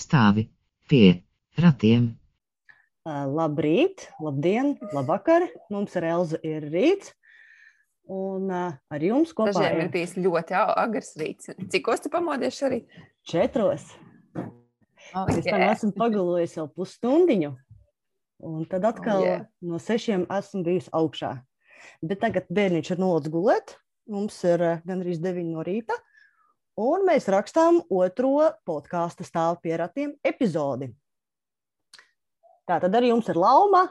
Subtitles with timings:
[0.00, 0.46] Stāvi
[0.90, 1.22] pie
[1.60, 2.10] ratiem.
[3.08, 5.46] Labrīt, labdien, labvakar.
[5.72, 7.14] Mums ar Elzu ir rīts.
[8.10, 11.52] Un ar jums kopā Dažiem ir bijis ļoti agrs rīts.
[11.72, 12.88] Cikos tu pamodies šorīt?
[13.24, 13.84] četros.
[15.14, 17.54] Oh, Es tam esmu pagulojis jau pusstundiņu.
[18.46, 19.40] Un tad atkal Oh, yeah.
[19.40, 19.46] yeah.
[19.62, 21.38] no sešiem esmu bijis augšā.
[22.02, 23.76] Bet tagad bērniņš ir nolaists gulēt.
[24.10, 25.96] Mums ir uh, gandrīz deviņi no rīta.
[26.80, 30.88] Un mēs rakstām otro podkāstu stāvu pie ratiem epizodi.
[32.66, 33.88] Tā tad arī jums ir lauma.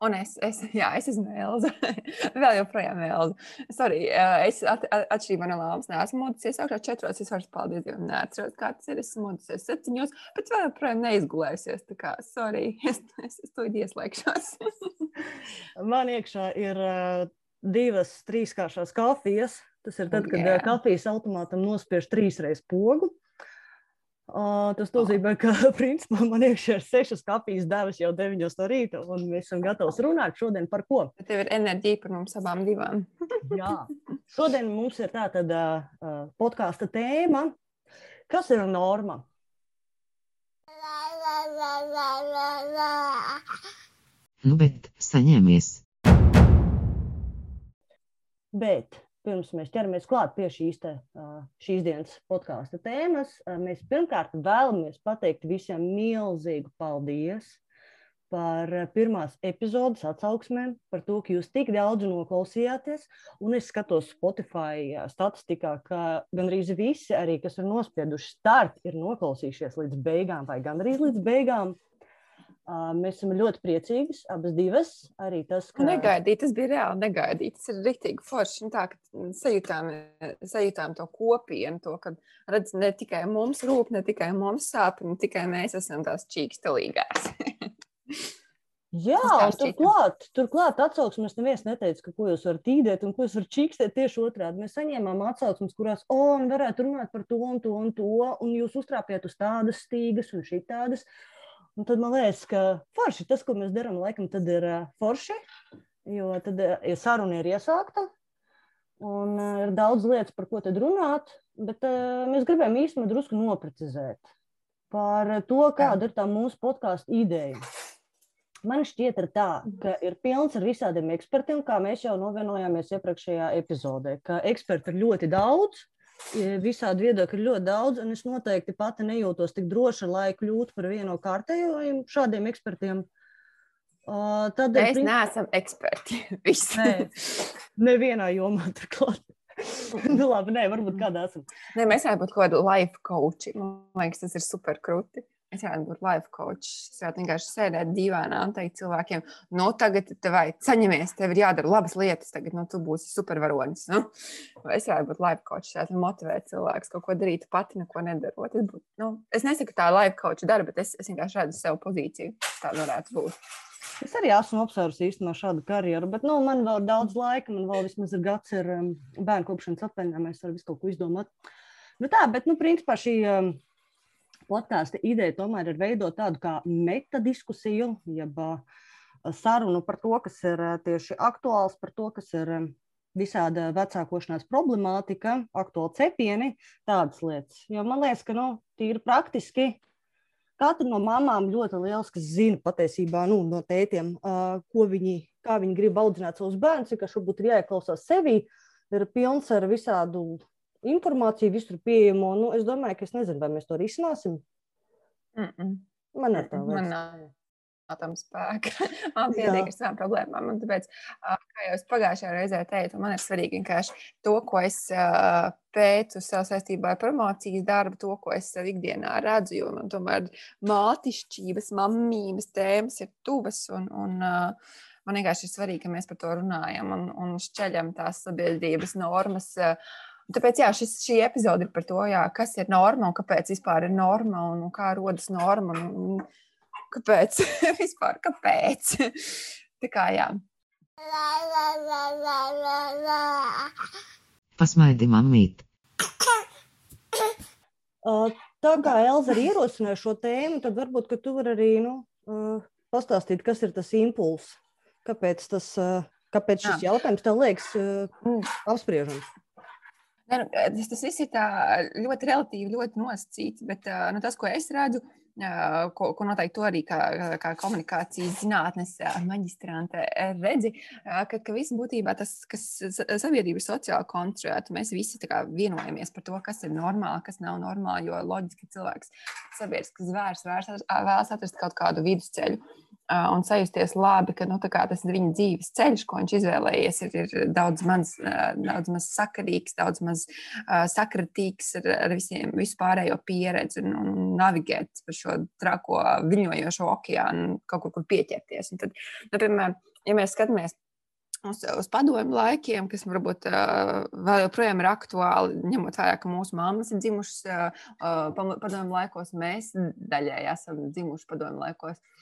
[0.00, 1.70] Un es, es, jā, es esmu Elza.
[2.42, 3.50] Vēl joprojām Elza.
[3.76, 7.20] Sorry, eh, es at, at, atšķirībā no Lāmas neesmu modusies augšā četros.
[7.20, 9.02] Es vairs paldies Dievam neatceros, kā tas ir.
[9.02, 11.84] Esmu modusies septiņos, bet vēl joprojām neizgulējusies.
[11.90, 14.54] Tā kā, sorry, es, es, es to ieslēgšos.
[15.92, 17.28] Man iekšā ir uh,
[17.62, 19.60] divas trīskāršās kafijas.
[19.84, 20.60] Tas ir tad, kad yeah.
[20.60, 23.08] kafijas automātam nospiež trīs reizes pogu.
[24.30, 25.00] Uh, tas Oh.
[25.00, 29.48] nozīmē, ka principā man iekšā ir sešas kafijas devas jau 9 no rīta, un mēs
[29.48, 31.08] esam gatavi runāt šodien par ko.
[31.18, 33.02] Bet tev ir enerģija par mums abām divām.
[33.58, 33.72] Jā.
[34.30, 35.64] Šodien mums ir tāda
[35.98, 37.48] uh, podkāstu tēma,
[38.30, 39.24] kas ir norma.
[44.46, 45.79] Nu, bet saņemies.
[48.50, 50.96] Bet pirms mēs ķeramies klāt pie šīs, te,
[51.62, 57.58] šīs dienas podkāstu tēmas, mēs pirmkārt vēlamies pateikt visiem milzīgu paldies
[58.30, 63.08] par pirmās epizodes atsauksmēm, par to, ka jūs tik daudz noklausījāties.
[63.42, 66.02] Un es skatos Spotify statistikā, ka
[66.36, 71.74] gandrīz visi, arī, kas ir nospieduši startu, ir noklausījušies līdz beigām vai gandrīz līdz beigām.
[72.70, 74.90] Mēs esam ļoti priecīgi, abas divas.
[75.22, 77.56] Arī tas, ka Negaidīt, tas bija reāli negaidīt.
[77.58, 78.66] Tas ir rīktīgi forši.
[78.66, 78.84] un Tā,
[79.40, 79.88] sajūtām,
[80.52, 82.12] sajūtām to kopienu, to, ka
[82.52, 87.32] redz, ne tikai mums rūp, ne tikai mums sāp, ne tikai mēs esam tās čīkstelīgās.
[88.90, 89.22] Jā,
[89.54, 93.94] turklāt, turklāt atsauksmes neviens neteica, ka ko jūs varat īdēt un ko jūs varat čīkstēt
[93.94, 94.58] tieši otrādi.
[94.64, 98.56] Mēs saņēmām atsauksmes, kurās, o, un varētu runāt par to un to un to, un
[98.56, 101.06] jūs uztrāpjat uz tādas stīgas un šitādas.
[101.80, 105.32] Un tad man liekas, ka forši tas, ko mēs darām, laikam, ir uh, forši,
[106.12, 108.04] jo tad uh, ir saruna ir iesākta.
[109.00, 111.80] Un uh, ir daudz lietas, par ko tad runāt, bet
[112.28, 114.20] mēs gribējām īstenībā drusku noprecizēt
[114.92, 117.56] par to, kāda ir tā mūsu podkāstu ideja.
[118.66, 119.48] Man šķiet, tā,
[119.80, 124.18] ka ir pilns ar visādiem ekspertiem, kā mēs jau novienojāmies iepriekšējā epizodē.
[124.26, 125.86] Ka eksperti ir ļoti daudz,
[126.62, 130.90] visādi viedokļi ir ļoti daudz, un es noteikti pati nejūtos tik droši, lai kļūtu par
[130.90, 133.02] vienu no kārtējiem šādiem ekspertiem.
[134.10, 136.22] Uh, tad Mēs neesam eksperti.
[136.46, 136.72] Viss.
[136.78, 137.10] Nē.
[137.78, 139.20] nevienā jomā turklāt.
[140.16, 141.44] nu, labi, nē, varbūt kādā esam.
[141.76, 143.52] Nē, mēs varētu būt kaut kādi life coachi.
[143.58, 145.24] Man liekas, tas ir super krūti.
[145.50, 146.66] Es varētu būt life coach.
[146.92, 149.22] Es varētu vienkārši sēdēt divānā un teikt cilvēkiem,
[149.58, 153.88] no tagad tev saņemies, tev ir jādara labas lietas, tagad nu, tu būsi supervaronis.
[153.90, 154.04] Nu?
[154.70, 158.54] Es varētu būt life coach, es motivēt cilvēkus kaut ko darīt pati, neko nedarot.
[158.54, 161.42] Es, būtu, nu, es nesaku, ka tā ir life coach darba, bet es, es vienkārši
[161.42, 162.36] redzu sev pozīciju.
[162.60, 163.40] Tā varētu būt.
[164.04, 167.50] Es arī esmu apsvērusi īstenībā šādu karjeru, bet nu, man vēl ir daudz laika.
[167.52, 170.30] Man vēl vismaz ir gads, ir um, bērnu kopšanas atvaļinājumā.
[170.30, 171.50] Mēs varam visu kaut ko izdomāt.
[172.00, 173.50] Nu, tā, bet, nu, principā šī um,
[174.50, 178.40] podkāstu ideja tomēr ir veidot tādu kā metadiskusiju, jeb
[179.40, 182.54] sarunu par to, kas ir tieši aktuāls, par to, kas ir
[183.18, 186.50] visāda vecākošanās problemātika, aktuāli cepieni,
[186.86, 187.64] tādas lietas.
[187.70, 189.72] Jo man liekas, ka nu, tīri praktiski
[190.60, 195.14] Katra no mamām ļoti lieliski zina patiesībā nu, no tētiem, ko viņi,
[195.46, 198.34] kā viņi grib audzināt savus bērnus, kas varbūt ir jāieklausās sevī,
[198.92, 200.36] ir pilns ar visādu
[200.82, 202.34] informāciju, visur pieejamo.
[202.38, 204.40] Nu, es domāju, ka es nezinu, vai mēs to risināsim.
[205.36, 205.76] Mm -mm.
[206.14, 206.90] Man Man liekas.
[206.90, 207.30] nav
[207.98, 208.70] tam spēka.
[209.16, 210.50] Man pietiek ar savām problēmām.
[210.52, 210.86] Un tāpēc,
[211.22, 213.96] kā jau es pagājušajā reizē teicu, man ir svarīgi vienkārši
[214.26, 219.16] to, ko es ā, pētu savā saistībā ar promocijas darbu, to, ko es sev ikdienā
[219.24, 219.56] redzu.
[219.60, 220.30] Jo man tomēr
[220.66, 223.64] mātišķības, mammības tēmas ir tuvas.
[223.74, 224.18] Un, un,
[225.06, 229.54] man vienkārši ir svarīgi, ka mēs par to runājam un, un šķeļam tās sabiedrības normas.
[229.58, 229.76] Un
[230.30, 233.88] Tāpēc jā, šis, šī epizode ir par to, jā, kas ir norma un kāpēc vispār
[233.88, 235.74] ir norma un, kā rodas norma.
[235.74, 237.40] Un, un kāpēc
[237.80, 238.20] vispār?
[238.22, 238.94] Kāpēc?
[239.80, 240.28] Tā kā jā.
[244.60, 245.64] Pasmaidi, mammīt.
[248.00, 248.30] Uh,
[248.60, 251.94] Tā kā Elza arī ierosināja šo tēmu, tad varbūt ka tu vari arī nu,
[252.28, 252.60] uh,
[252.92, 254.58] pastāstīt, kas ir tas impulss,
[255.08, 256.04] kāpēc tas uh,
[256.34, 256.92] Kāpēc šis Jā.
[256.92, 258.42] jautājums tev liekas Mm.
[258.70, 259.30] apspriežams?
[260.30, 261.30] Ne, nu, tas, tas viss ir
[262.04, 263.64] ļoti relatīvi, ļoti nosacīts.
[263.66, 265.00] Bet nu, tas, ko es redzu,
[265.96, 266.98] ko, ko noteikti to arī kā,
[267.40, 269.12] kā komunikācijas zinātnes ā,
[270.42, 270.72] redzi,
[271.06, 272.66] ka, ka viss būtībā tas, kas
[272.96, 275.18] sa- sabiedrība ir sociāli konstruēta, mēs visi
[275.48, 278.10] vienojamies par to, kas ir normāli, kas nav normāli.
[278.10, 279.10] Jo loģiski cilvēks,
[279.58, 282.60] sabiedrisks zvērs, vērs- vēlas atrast kaut kādu vidusceļu.
[283.10, 287.82] Un sajusties labi, ka nu, tas viņa dzīves ceļš, ko viņš izvēlējies, ir, ir daudz
[287.86, 288.12] maz,
[288.60, 290.26] daudz maz sakarīgs, daudz maz
[290.94, 295.98] sakratīgs ar, ar visiem, visu pārējo pieredzi un, un navigēt pa šo trako
[296.30, 298.70] viļņojošo okeānu, kaut kur, kur pieķerties.
[298.74, 298.94] Un tad,
[299.32, 299.74] nu, piemēram,
[300.06, 300.76] ja mēs skatāmies
[301.50, 306.62] uz, uz padomu laikiem, kas varbūt uh, vēl joprojām ir aktuāli, ņemot vērā, ka mūsu
[306.62, 307.84] mammas ir dzimušas uh,
[308.38, 311.98] padomu laikos, mēs daļēji esam dzimuši padomu laikos.
[311.98, 312.19] Uh,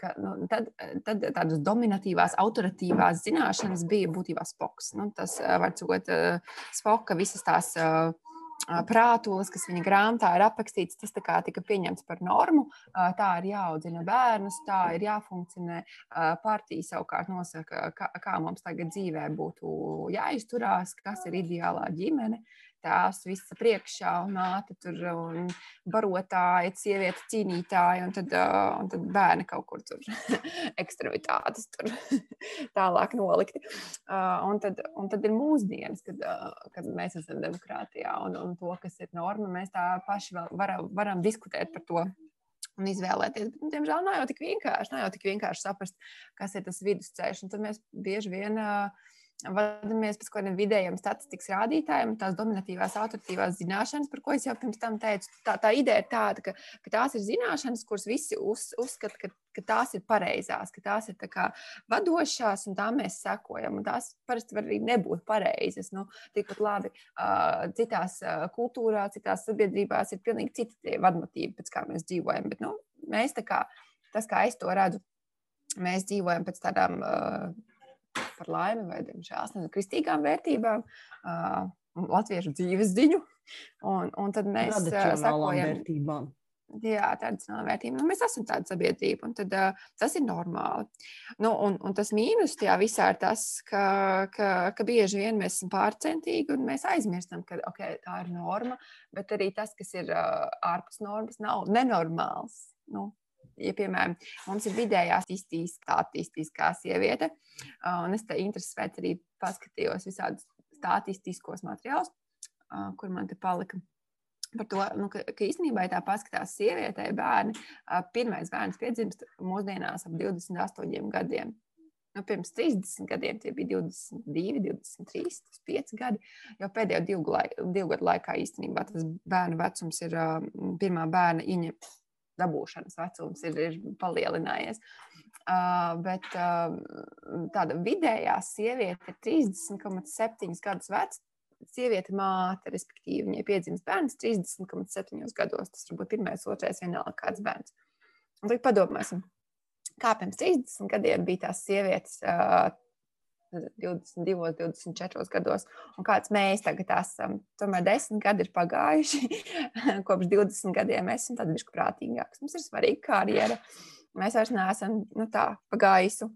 [0.00, 0.70] ka, nu, tad,
[1.06, 4.94] tad tādas dominatīvās, autoritīvās zināšanas bija būtībā spoks.
[4.98, 7.74] Nu, tas uh, var uh, spoka visas tās.
[7.78, 8.12] Uh,
[8.86, 12.66] Prātulis, kas viņa grāmatā ir aprakstīts, tas tā kā tika pieņemts par normu.
[12.92, 15.80] Tā ir jāaudzina bērnus, tā ir jāfunkcionē.
[16.44, 22.42] Partija savukārt nosaka, kā, kā mums tagad dzīvē būtu jāizturās, kas ir ideālā ģimene.
[22.80, 25.50] Tās visas priekšā, un māte tur un
[25.92, 28.46] barotāja, sieviete cīnītāja, un tad, ā,
[28.80, 30.00] un tad bērni kaut kur tur
[30.82, 31.90] ekstremitātes tur
[32.78, 33.60] tālāk nolikti.
[34.08, 38.56] Uh, un, tad, un tad ir mūsdienas, kad, uh, kad mēs esam demokrātijā, un, un
[38.56, 42.08] to, kas ir norma, mēs tā paši varam, varam diskutēt par to.
[42.80, 43.50] Un izvēlēties.
[43.50, 44.92] Bet, nu, diemžēl nav jau tik vienkārši.
[44.94, 45.96] Nav jau tik vienkārši saprast,
[46.38, 47.42] kas ir tas vidusceļš.
[47.44, 49.10] Un tad mēs bieži vien uh,
[49.46, 54.80] vadāmies pēc kādiem vidējiem statistikas rādītājiem, tās dominatīvās, autoritīvās zināšanas, par ko es jau pirms
[54.80, 55.30] tam teicu.
[55.46, 56.54] Tā, tā ideja ir tāda, ka,
[56.84, 61.10] ka tās ir zināšanas, kuras visi uz, uzskata, ka, ka tās ir pareizās, ka tās
[61.12, 61.48] ir kā
[61.92, 63.80] vadošās, un tām mēs sekojam.
[63.86, 65.92] Tās parasti var arī nebūt pareizas.
[65.96, 71.72] Nu, tikpat labi uh, citās uh, kultūrās, citās sabiedrībās ir pilnīgi citi tie vadmotīvi, pēc
[71.72, 72.52] kā mēs dzīvojam.
[72.52, 72.76] Bet, nu,
[73.10, 73.64] mēs kā,
[74.14, 75.00] tas, kā es to redzu,
[75.80, 77.00] mēs dzīvojam pēc tādām.
[77.00, 77.66] Uh,
[78.14, 80.84] par laimi vai, diemžēl, nezinu, kristīgām vērtībām,
[82.10, 83.22] latviešu dzīves ziņu.
[83.90, 86.28] Un, un tad mēs sakojam vērtībām.
[86.84, 87.96] Jā, tradicionāla vērtība.
[87.98, 90.86] Nu, mēs esam tāda sabiedrība, un tad, uh, tas ir normāli.
[91.42, 93.84] Nu, un, un tas mīnus tajā visā ir tas, ka,
[94.34, 98.78] ka, ka bieži vien mēs esam pārcentīgi un mēs aizmirstam, ka okay, tā ir norma,
[99.16, 102.68] bet arī tas, kas ir uh, ārpus normas, nav nenormāls.
[102.94, 103.10] Nu,
[103.60, 104.16] ja, piemēram,
[104.48, 110.48] mums ir vidējās statistiskā sieviete, uh, un es te intereses pēc arī paskatījos visādus
[110.80, 112.12] statistiskos materiālus,
[112.72, 113.80] uh, kur man te palika
[114.56, 117.54] par to, nu, ka, ka īstenībā, ja tā paskatās sievietei, bērni,
[118.14, 121.54] pirmais bērns piedzimst mūsdienās ap 28 gadiem.
[122.18, 125.36] Nu, pirms 30 gadiem tie bija 22, 23,
[125.70, 126.18] 5 gadi.
[126.58, 130.24] Jau pēdējo divu, laiku, divu gadu laikā īstenībā tas bērnu vecums ir ā,
[130.82, 131.76] pirmā bērna ieņem,
[132.40, 134.82] dabūšanas vecums ir, ir palielinājies.
[135.50, 136.74] Uh, bet uh,
[137.54, 141.20] tāda vidējā sieviete ir 30,7 gadus veca
[141.68, 145.72] sieviete māte, respektīvi, viņai piedzimst bērns 30,7 gados.
[145.72, 147.74] Tas var būt pirmais, otrais, vienalga kāds bērns.
[148.40, 149.22] Un tagad padomāsim,
[150.00, 152.20] kā pirms 30 gadiem bija tās sievietes.
[152.24, 152.70] Uh,
[153.50, 155.66] 22, 24 gados,
[155.98, 157.38] un kāds mēs tagad esam.
[157.60, 159.40] Tomēr desmit gadi ir pagājuši.
[160.08, 162.42] Kopš 20 gadiem esam tādi bišķi prātīgāki.
[162.42, 163.58] Mums ir svarīga karjera.
[164.18, 166.30] Mēs vairs neesam nu, tā pa gaisu.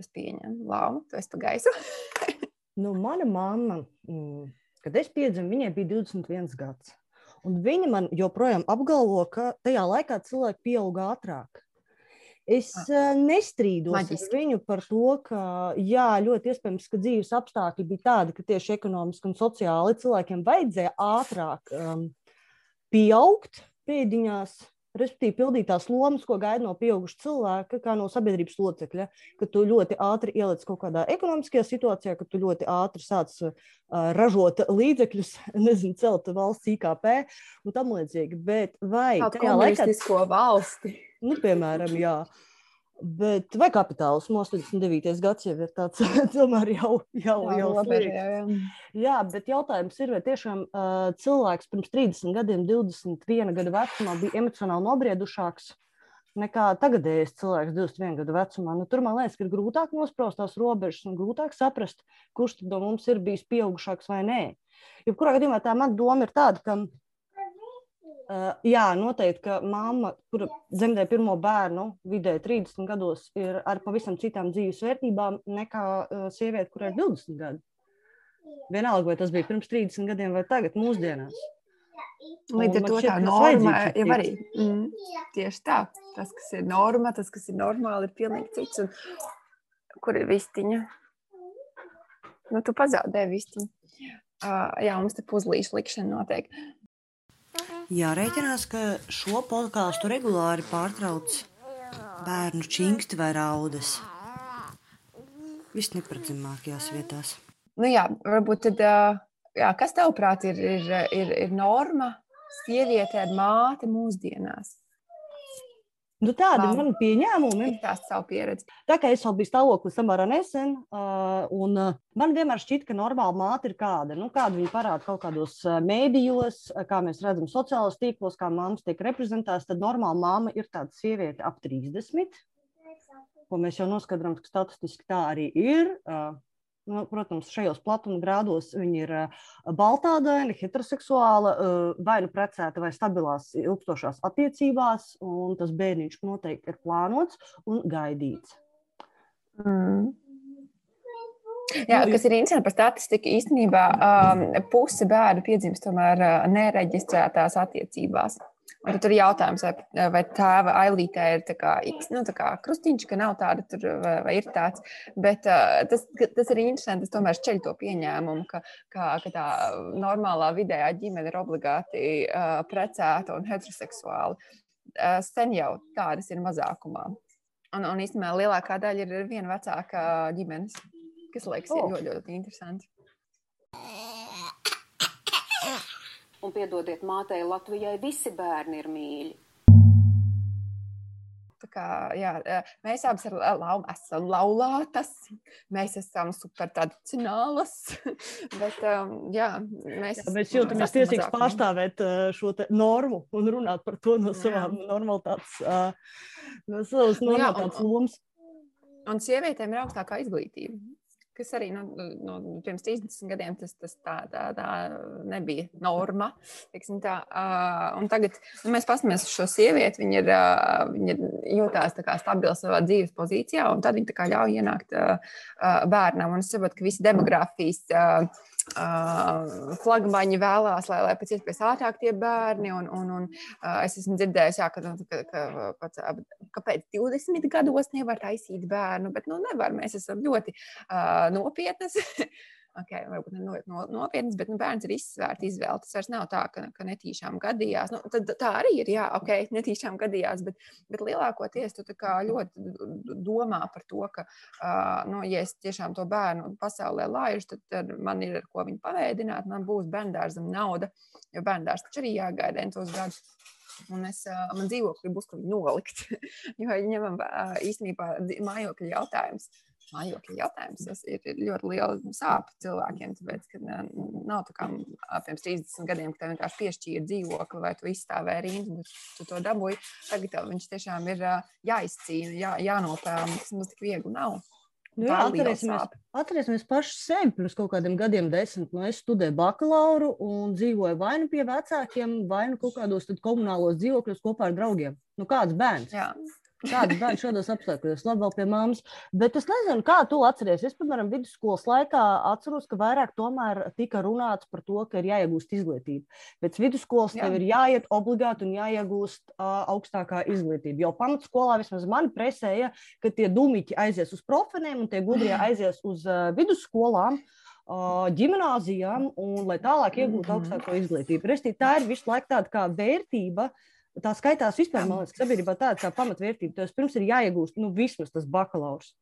[0.00, 1.72] Es pieņemu, Lauma, tu esi pa gaisu.
[2.74, 3.76] Nu, mana mamma,
[4.10, 4.48] mm,
[4.82, 6.90] kad es piedzimu, viņai bija 21 gads.
[7.46, 11.60] Un viņa man joprojām apgalvo, ka tajā laikā cilvēki pieauga ātrāk.
[12.44, 14.28] Es uh, nestrīdos Maģiski.
[14.28, 15.44] ar viņu par to, ka
[15.80, 20.92] jā, ļoti iespējams, ka dzīves apstākļi bija tādi, ka tieši ekonomiski un sociāli cilvēkiem vajadzēja
[21.00, 22.04] ātrāk um,
[22.92, 24.58] pieaugt pēdiņās,
[24.94, 29.08] respektīvi pildīt tās lomas, ko gaida no pieauguša cilvēka, kā no sabiedrības locekļa,
[29.40, 33.56] ka tu ļoti ātri ieliec kaut kādā ekonomiskajā situācijā, ka tu ļoti ātri sāc uh,
[34.20, 35.32] ražot līdzekļus,
[35.66, 37.10] nezinu, celt valsts IKP
[37.64, 38.36] un tam līdzīgi.
[38.36, 40.94] Bet vai tajā laikā, komunistisko valsti.
[41.24, 42.16] Nu, piemēram, jā.
[43.02, 45.16] Bet vai kapitālismu 89.
[45.22, 45.98] gads jau ir tāds,
[46.36, 48.18] tomēr jau, jau, jau robeža, slikts.
[48.20, 48.58] jā, jā.
[49.04, 54.38] Jā, bet jautājums ir, vai tiešām uh, cilvēks pirms 30 gadiem, 21 gadu vecumā bija
[54.44, 55.72] emocionāli nobriedušāks
[56.38, 58.74] nekā tagadējais cilvēks 21 gadu vecumā.
[58.78, 62.02] Nu, tur man liekas, ka ir grūtāk nospraust tās robežas un grūtāk saprast,
[62.34, 64.42] kurš no mums ir bijis pieaugušāks vai nē.
[65.08, 66.78] Jebkurā gadījumā tā mana doma ir tāda, ka
[68.24, 74.16] Uh, jā, noteikti, ka mamma, kura dzemdē pirmo bērnu, vidēji 30 gados, ir ar pavisam
[74.20, 77.60] citām dzīves vērtībām nekā uh, sieviete, kurai ir 20 gadi.
[78.72, 81.36] Vienalga, vai tas bija pirms 30 gadiem vai tagad, mūsdienās.
[82.54, 84.30] Līdz ar to tā norma jau arī.
[84.56, 84.86] Mm,
[85.36, 85.78] tieši tā.
[86.16, 88.80] Tas, kas ir norma, tas, kas ir normāli, ir pilnīgi cits.
[88.84, 90.80] Un kur ir vistiņa?
[92.52, 93.68] Nu, tu pazaudēji vistiņu.
[94.44, 96.48] Uh, jā, mums te puzlīšu likšana notiek.
[97.92, 98.80] Jārēķinās, ka
[99.12, 101.34] šo podkāstu regulāri pārtrauc
[102.24, 103.98] bērnu čingsti vai raudas.
[105.74, 107.34] Viss neparedzamākajās vietās.
[107.76, 108.80] Nu jā, varbūt tad,
[109.58, 112.14] jā, kas tavuprāt ir, ir, ir, ir norma
[112.62, 114.78] sieviete ar māti mūsdienās?
[116.22, 117.68] Nu, tādi ir mani pieņēmumi.
[117.82, 118.66] Tā ir savu pieredzi.
[118.88, 122.96] Tā kā es vēl biju stāvoklī samērā nesen, uh, un uh, man vienmēr šķiet, ka
[122.96, 124.16] normāla māte ir kāda.
[124.18, 128.86] Nu, kāda viņa parāda kaut kādos uh, mēdījos, kā mēs redzam sociālajos tīklos, kā mammas
[128.86, 132.40] tiek reprezentētas, tad normāla māma ir tāda sieviete ap 30.
[133.50, 135.96] Ko mēs jau noskaidrojam, ka statistiski tā arī ir.
[136.06, 136.38] Uh,
[136.84, 142.90] Nu, protams, šajos platuma grādos viņi ir uh, baltādaini, heteroseksuāli, uh, vai nu precēti, vai
[142.92, 148.58] stabilās, ilgstošās attiecībās, un tas bērniņš noteikti ir plānots un gaidīts.
[149.64, 150.12] Mm.
[151.88, 157.56] Jā, nu, kas ir interesanti par statistiku, īstenībā um, puse bērnu piedzimst tomēr uh, nereģistrētās
[157.64, 158.36] attiecībās.
[158.84, 163.06] Un tur ir jautājums, vai, vai tēva ailītē ir kā, X, nu, tā kā krustiņš,
[163.08, 164.84] ka nav tāda, tur, vai, vai ir tāds.
[165.16, 167.08] Bet uh, tas, tas ir interesanti.
[167.08, 168.60] Es tomēr ceļu to pieņēmumu, ka,
[168.92, 169.46] ka, ka tā
[169.96, 174.36] normālā vidējā ģimene ir obligāti uh, precēta un heteroseksuāla.
[174.94, 177.06] Uh, sen jau tādas ir mazākumā.
[177.74, 180.04] Un, un īstenībā lielākā daļa ir viena vecāka
[180.36, 180.76] ģimenes,
[181.34, 181.88] kas liekas oh.
[181.88, 182.92] ļoti, ļoti interesanti.
[186.44, 189.34] Un piedodiet mātei Latvijai, visi bērni ir mīļi.
[191.74, 192.30] Kā, jā,
[192.84, 195.08] mēs abas ar lau, esam laulātas,
[195.72, 197.72] mēs esam super tradicionālas.
[198.60, 198.98] Bet, jā,
[199.88, 202.04] mēs, jā, mēs jūtamies tiesīgs pārstāvēt
[202.36, 205.56] šo normu un runāt par to no savām normalitātes,
[206.68, 208.20] no savas normalitātes nu, lomas.
[209.08, 210.76] Un sievietēm ir augstākā izglītība
[211.36, 214.68] kas arī nu, nu, pirms 30 gadiem tas, tas tā, tā, tā
[215.30, 216.30] nebija norma.
[216.74, 221.16] Tā, uh, tagad nu, mēs paskatāmies uz šo sievieti, viņa, ir, uh, viņa
[221.58, 225.16] jūtās stabili savā dzīves pozīcijā, un tad viņa ļauj ienākt uh,
[225.58, 226.36] uh, bērnam.
[226.36, 227.84] Un es saprotu, ka visi demogrāfijas.
[227.90, 232.72] Uh, Uh, flagmaņi vēlās, lai, lai pēc iespējas ātrāk tie bērni.
[232.74, 235.44] Un, un, un, uh, es esmu dzirdējis, jā, ka, nu, ka, ka,
[235.82, 236.02] pats,
[236.56, 239.76] kāpēc 20 gados nevar taisīt bērnu, bet nu, nevar.
[239.76, 241.98] Mēs esam ļoti uh, nopietnas.
[242.80, 245.80] okay, varbūt ne no, nopietnas, bet nu, bērns ir izsvērta izvēle.
[245.84, 247.92] Tas vairs nav tā, ka, ka netīšām gadījās.
[247.94, 250.58] Nu, tad, tā arī ir, jā, ok, netīšām gadījās, bet,
[250.92, 252.66] bet lielākoties tu ļoti
[253.26, 257.94] domā par to, ka, uh, nu, ja es tiešām to bērnu pasaulē laižu, tad, tad
[257.98, 260.90] man ir ar ko viņu pavēdināt, man būs bērndārzam nauda,
[261.34, 263.22] jo bērndārs taču arī jāgaida entos gadus.
[263.90, 264.20] Un es,
[264.54, 266.04] man dzīvokļi būs, kur nolikt.
[266.62, 267.18] jo ņemam
[267.66, 268.10] īstenībā
[268.46, 269.48] mājokļa jautājums
[269.92, 270.86] mājokļa jautājums.
[270.88, 273.14] Tas ir ļoti liela sāpe cilvēkiem.
[273.20, 274.70] Tāpēc, ka nav tā kā
[275.26, 279.40] pirms 30 gadiem, ka tev vienkārši piešķīra dzīvokli vai tu izstāvēji rindu, bet tu to
[279.44, 279.80] dabūji.
[280.10, 281.24] Tagad tev viņš tiešām ir
[281.70, 283.40] jāizcīna, jā, jānopelna.
[283.40, 284.40] Tas mums tik viegli nav.
[284.94, 288.70] Nu, jā, atcerēsimies, atcerēsimies paši sevi pirms kaut kādiem gadiem, desmit.
[288.70, 293.80] Nu, es studēju bakalauru un dzīvoju vai nu pie vecākiem, vai nu kaut kādos komunālos
[293.80, 294.94] dzīvokļos kopā ar draugiem.
[295.18, 295.94] Nu, kāds bērns?
[295.94, 296.12] Jā.
[296.64, 298.80] Kāda bērna šādos apstākļos, labi, vēl pie mammas.
[299.12, 300.64] Bet es nezinu, kā tu atceries.
[300.64, 305.52] Es, piemēram, vidusskolas laikā atceros, ka vairāk tomēr tika runāts par to, ka ir jāiegūst
[305.58, 306.22] izglītība.
[306.44, 307.26] Pēc vidusskolas Jā.
[307.26, 310.86] tev ir jāiet obligāti un jāiegūst uh, augstākā izglītība.
[310.86, 312.72] Jo pamatskolā vismaz mani presēja,
[313.04, 317.20] ka tie dumiķi aizies uz profeniem un tie gudrie aizies uz uh, vidusskolām.
[317.64, 320.34] Uh, ģimnāzijām, un lai tālāk iegūtu mhm.
[320.34, 321.30] augstāko izglītību.
[321.30, 323.70] Restī, tā ir visu laiku tāda kā vērtība, uh,
[324.02, 326.54] tā skaitās vispār, man liekas, sabiedrībā tāda kā pamatvērtība.
[326.56, 328.94] Tev pirms ir jāiegūst nu, vismaz tas bakalaurs.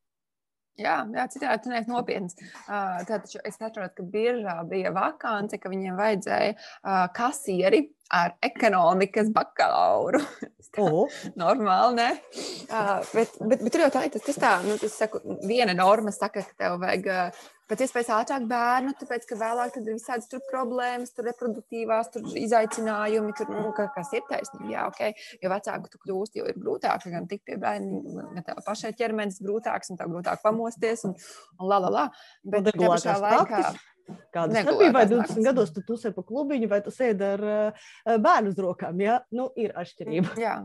[0.80, 2.36] Jā, jā citādi tas ir nopietns.
[2.64, 9.30] Uh, Tātad es saprotu, ka biržā bija vakance, ka viņiem vajadzēja uh, kasieri ar ekonomikas
[9.32, 10.20] bakalauru.
[10.82, 11.08] oh.
[11.38, 12.10] Normāli, ne?
[12.68, 14.12] Uh, bet, bet, bet tur jau tā ir.
[14.14, 17.42] Tas, tas tā, nu, tas saku, viena norma saka, ka tev vajag uh,
[17.72, 23.32] pēc iespējas ātrāk bērnu, tāpēc ka vēlāk ir visādas tur problēmas, tur reproduktīvās tur izaicinājumi,
[23.38, 24.72] tur, nu, kas ir taisnība.
[24.74, 25.16] Jā, okay.
[25.42, 29.40] Jo vecāku tu kļūsti, jo ir grūtāk gan tikt pie bērniem, gan tev pašai ķermenis
[29.44, 31.16] grūtāks, un tev grūtāk pamosties, un,
[31.60, 32.04] un la, la, la.
[32.44, 33.48] Bet tajā pašā laikā.
[33.48, 33.88] Praktis
[34.34, 34.92] Kāda ir starpība?
[34.96, 35.36] Vai naktis.
[35.36, 37.90] 20 gados tu tusē pa klubiņu, vai tu sēdi ar uh,
[38.22, 39.00] bērnu uz rokām?
[39.02, 40.36] Jā, nu, ir atšķirība.
[40.42, 40.56] Jā.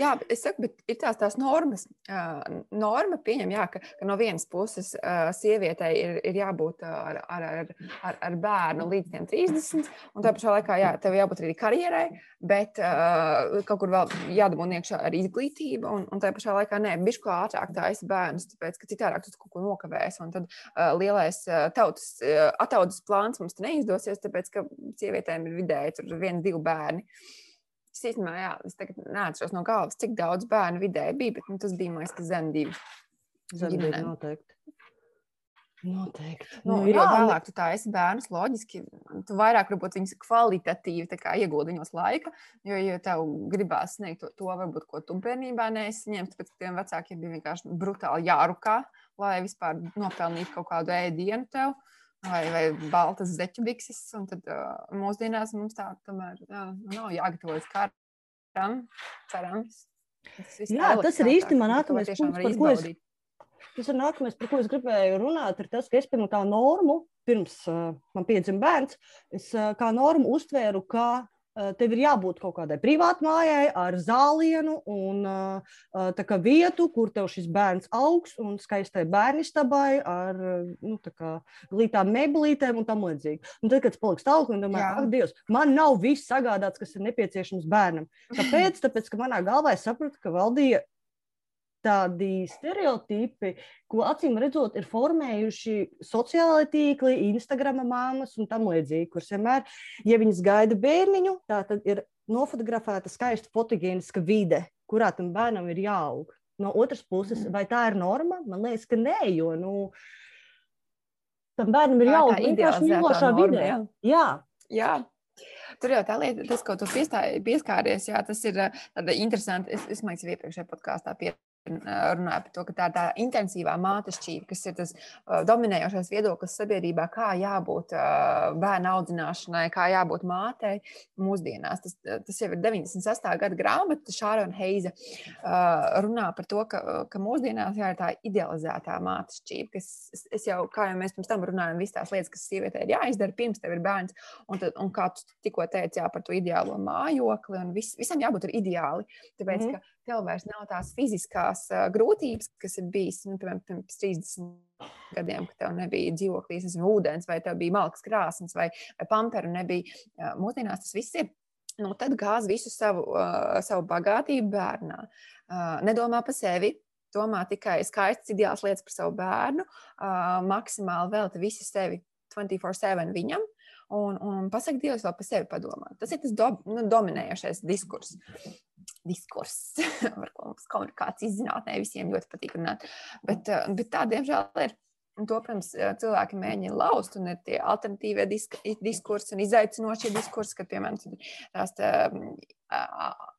[0.00, 1.86] Jā, es saku, bet ir tās, tās normas.
[2.04, 6.94] Uh, norma pieņem, jā, ka, ka no vienas puses uh, sievietei ir, ir jābūt uh,
[7.10, 7.72] ar, ar, ar,
[8.10, 12.04] ar, ar bērnu līdz tiem 30, un tā pašā laikā jā, tev jābūt arī karjerai,
[12.44, 16.96] bet uh, kaut kur vēl jādabū iekšā ar izglītību, un, un tā pašā laikā nē,
[17.06, 21.40] bišķi ātrāk taisa bērnus, tāpēc, ka citādāk tu kaut ko nokavēsi, un tad uh, lielais
[21.48, 24.66] uh, tautas, uh, ataudas plāns mums neizdosies, tāpēc, ka
[25.00, 27.04] sievietēm ir vidēji tur viens, divi bērni.
[27.94, 31.60] Es īstenībā, jā, es tagad neatceros no galvas, cik daudz bērnu vidēji bija, bet nu,
[31.62, 32.74] tas bija man liekas, zem divi.
[33.52, 34.08] Zemdība ģimenēm.
[34.08, 34.54] noteikti.
[35.84, 36.60] Noteikti.
[36.64, 38.80] Nu, nu, jo vēlāk tu tā esi bērns, loģiski,
[39.28, 42.32] tu vairāk varbūt viņus kvalitatīvi ieguldi viņos laika,
[42.64, 46.80] jo, jo tev gribās sniegt to, to varbūt, ko tu bērnībā neesi ņemts, tāpēc, tiem
[46.80, 48.78] vecākiem bija vienkārši brutāli jārukā,
[49.20, 51.76] lai vispār nopelnītu kaut kādu ēdienu tev.
[52.24, 57.66] Vai, vai baltas zeķu bikses, un tad uh, mūsdienās mums tā tomēr jā, nav jāgatavojas
[57.72, 58.78] karam,
[59.32, 59.82] cerams.
[60.24, 62.86] Tas Jā, tas ir īsti man nākamais punkts, par ko es-.
[63.74, 67.02] Tas ir nākamais, par ko es gribēju runāt, ir tas, ka es pirms tā normu,
[67.28, 68.96] pirms uh, man piedzima bērns,
[69.34, 75.22] es uh, kā normu uztvēru, uh, tev ir jābūt kaut kādai privātmājai ar zālienu un
[75.92, 80.40] tā kā vietu, kur tev šis bērns augs un skaistai bērnistabai ar
[80.82, 81.36] nu, kā
[81.70, 83.54] glītām meblītēm un tam līdzīgi.
[83.62, 87.06] Un tad, kad es paliku stāvoklī, domāju, ak, Dievs, man nav viss sagādāts, kas ir
[87.06, 88.08] nepieciešams bērnam.
[88.38, 88.82] Kāpēc?
[88.84, 90.82] Tāpēc, ka manā galvā es sapratu, ka valdīja
[91.84, 93.54] tādi stereotipi,
[93.90, 99.68] ko acīm redzot, ir formējuši sociālai tīkli, Instagram māmas un tam līdzīgi, kuras vienmēr,
[100.08, 105.84] ja viņas gaida bērniņu, tā tad ir nofotografēta skaista fotogēniska vide, kurā tam bērnam ir
[105.84, 106.32] jāaug.
[106.62, 108.38] No otras puses, vai tā ir norma?
[108.46, 109.72] Man liekas, ka nē, jo nu,
[111.58, 113.64] tam bērnam ir jāaug vienkārši mīlošā vidē.
[113.66, 113.78] jā.
[114.06, 114.26] Jā,
[114.72, 114.94] Jā.
[115.82, 119.74] Tur jau tā lieta, tas, ko tu pieskāries, jā, tas ir ā, tāda interesanti.
[119.74, 121.32] Es, es domāju, ka iepriekšējā podkāstā pie,
[121.64, 124.94] ā, runāju par to, ka tā tā intensīvā mātešķība, kas ir tas
[125.48, 127.94] dominējošais viedoklis sabiedrībā, kā jābūt
[128.60, 130.80] bērnu audzināšanai, kā jābūt mātei
[131.20, 131.82] mūsdienās.
[131.84, 131.96] Tas,
[132.26, 133.36] tas jau ir 98.
[133.40, 134.92] gada grāmata, Šārona Heiza
[136.04, 139.88] runā par to, ka, ka mūsdienās jā, ir tā idealizētā mātešķība, kas
[140.30, 143.36] es, jau, kā jau mēs pirms tam runājam, visas tās lietas, kas sievietē ir jāizdara
[143.36, 144.14] pirms tev ir bērns,
[144.48, 148.22] un, tad, un kā tu tikko teici, jā, par to ideālo mājokli, un vis, visam
[148.22, 149.08] jābūt ir ideāli,
[149.40, 149.93] tāpēc, mm -hmm.
[150.06, 155.46] Tev vairs nav tās fiziskās uh, grūtības, kas ir bijis, nu, piemēram, pirms 30 gadiem,
[155.50, 158.68] kad tev nebija dzīvoklīs, nezinu, ūdens, vai tev bija malks krāsnes, vai,
[159.00, 159.86] vai pamperu nebija.
[160.18, 161.30] Uh, Mūsdienās tas viss ir.
[161.80, 164.98] Nu, tad gāz visu savu, uh, savu bagātību bērnā.
[165.04, 166.70] Uh, nedomā par sevi,
[167.14, 171.98] domā tikai skaistas, ideālas lietas par savu bērnu, uh, maksimāli velta visu sevi
[172.34, 173.42] 24-7 viņam.
[173.94, 175.92] Un, un pasakot, Dievs, vēl par sevi padomā.
[176.00, 178.16] Tas ir tas do, nu, dominējošais diskurss.
[179.06, 179.76] Diskurss,
[180.20, 182.86] par ko mums komunikācijas zinātnē visiem ļoti patīk runāt.
[183.26, 184.74] Bet, uh, bet tā, diemžēl, ir.
[185.14, 185.68] Un to, protams,
[186.02, 190.98] cilvēki mēģina lauzt, un ir tie alternatīvie disk diskursi un izaicinošie diskursi, kad, piemēram,
[191.54, 191.92] tās tā,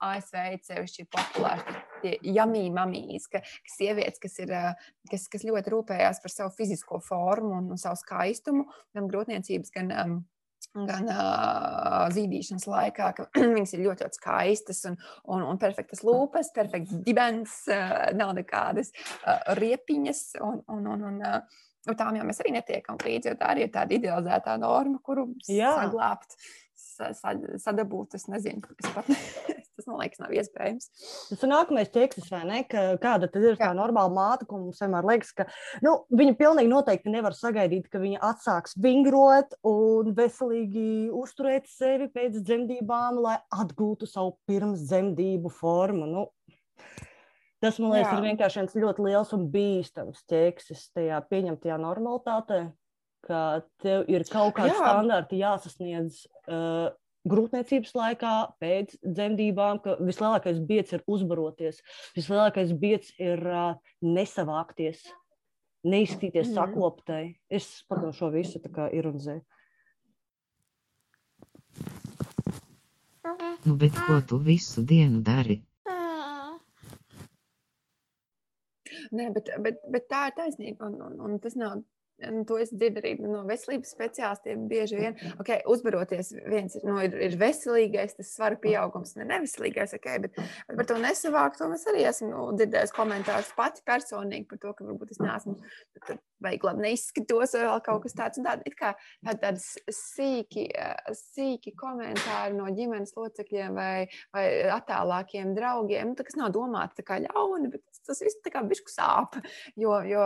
[0.06, 4.72] ASV ir sevišķi populāri tie jamī mamijas, ka, ka sievietes, kas, ir, ā,
[5.12, 9.92] kas, kas ļoti rūpējās par savu fizisko formu un, un savu skaistumu, gan grūtniecības, gan
[9.96, 10.16] um,
[10.84, 14.98] gan uh, zīdīšanas laikā, ka viņas ir ļoti, ļoti skaistas un,
[15.32, 20.26] un, un perfektas lūpas, perfekts dibens, uh, nav nekādas uh, riepiņas.
[20.44, 23.66] Un, un, un, un, uh, un tām jau mēs arī netiekam līdzi, jo tā arī
[23.68, 26.65] ir tāda idealizētā norma, kuru saglabāt, sa, sa,
[26.96, 28.18] sadabūt.
[28.18, 29.10] Es nezinu, es pat,
[29.76, 30.88] tas man liekas, nav iespējams.
[31.30, 32.62] Tas ir nākamais tekstis, vai ne?
[32.70, 33.78] Ka, kāda tad ir tā Jā.
[33.78, 35.48] normāla māte, ko mums vienmēr liekas, ka
[35.86, 42.40] nu, viņa pilnīgi noteikti nevar sagaidīt, ka viņa atsāks vingrot un veselīgi uzturēt sevi pēc
[42.42, 46.08] dzemdībām, lai atgūtu savu pirmsdzemdību formu.
[46.10, 46.26] Nu,
[47.64, 48.18] tas, man liekas, Jā.
[48.18, 52.66] ir vienkārši viens ļoti liels un bīstams tekstis tajā pieņemtajā normalitātē,
[53.26, 53.42] ka
[53.84, 54.78] tev ir kaut kādi Jā.
[54.82, 56.22] standarti jāsasniedz.
[56.46, 56.94] Uh,
[57.26, 61.80] grūtniecības laikā, pēc dzemdībām, ka vislielākais biets ir uzbaroties,
[62.14, 63.72] vislielākais biets ir uh,
[64.06, 65.02] nesavākties,
[65.86, 66.54] neizskatīties Mhm.
[66.54, 66.60] mm.
[66.60, 67.24] sakoptai.
[67.50, 69.42] Es, protams, šo visu tā kā ironizēju.
[73.66, 75.58] Nu, bet ko tu visu dienu dari?
[79.16, 80.90] Nē, bet, bet, bet tā ir taisnība.
[80.90, 81.80] Un, un, un tas nav
[82.24, 84.68] Nu, to es dzirdu arī no veselības speciālistiem.
[84.72, 89.98] Bieži vien, okay, uzbaroties, viens ir, nu, ir, ir veselīgais, tas svara pieaugums, ne neveselīgais,
[89.98, 91.68] okay, bet, bet par to nesavāktu.
[91.76, 95.58] Es arī esmu nu, dzirdējis komentārus pati personīgi par to, ka varbūt es neesmu
[96.46, 98.42] vajag labi neizskatos, vai kaut kas tāds.
[98.46, 98.94] Tād, kā
[99.26, 100.68] tād, tādas sīki,
[101.16, 107.72] sīki komentāri no ģimenes locekļiem vai, vai attālākiem draugiem, nu, kas nav domāti kā ļauni,
[107.76, 109.40] bet tas viss tā kā bišku sāp.
[109.80, 110.26] Jo, jo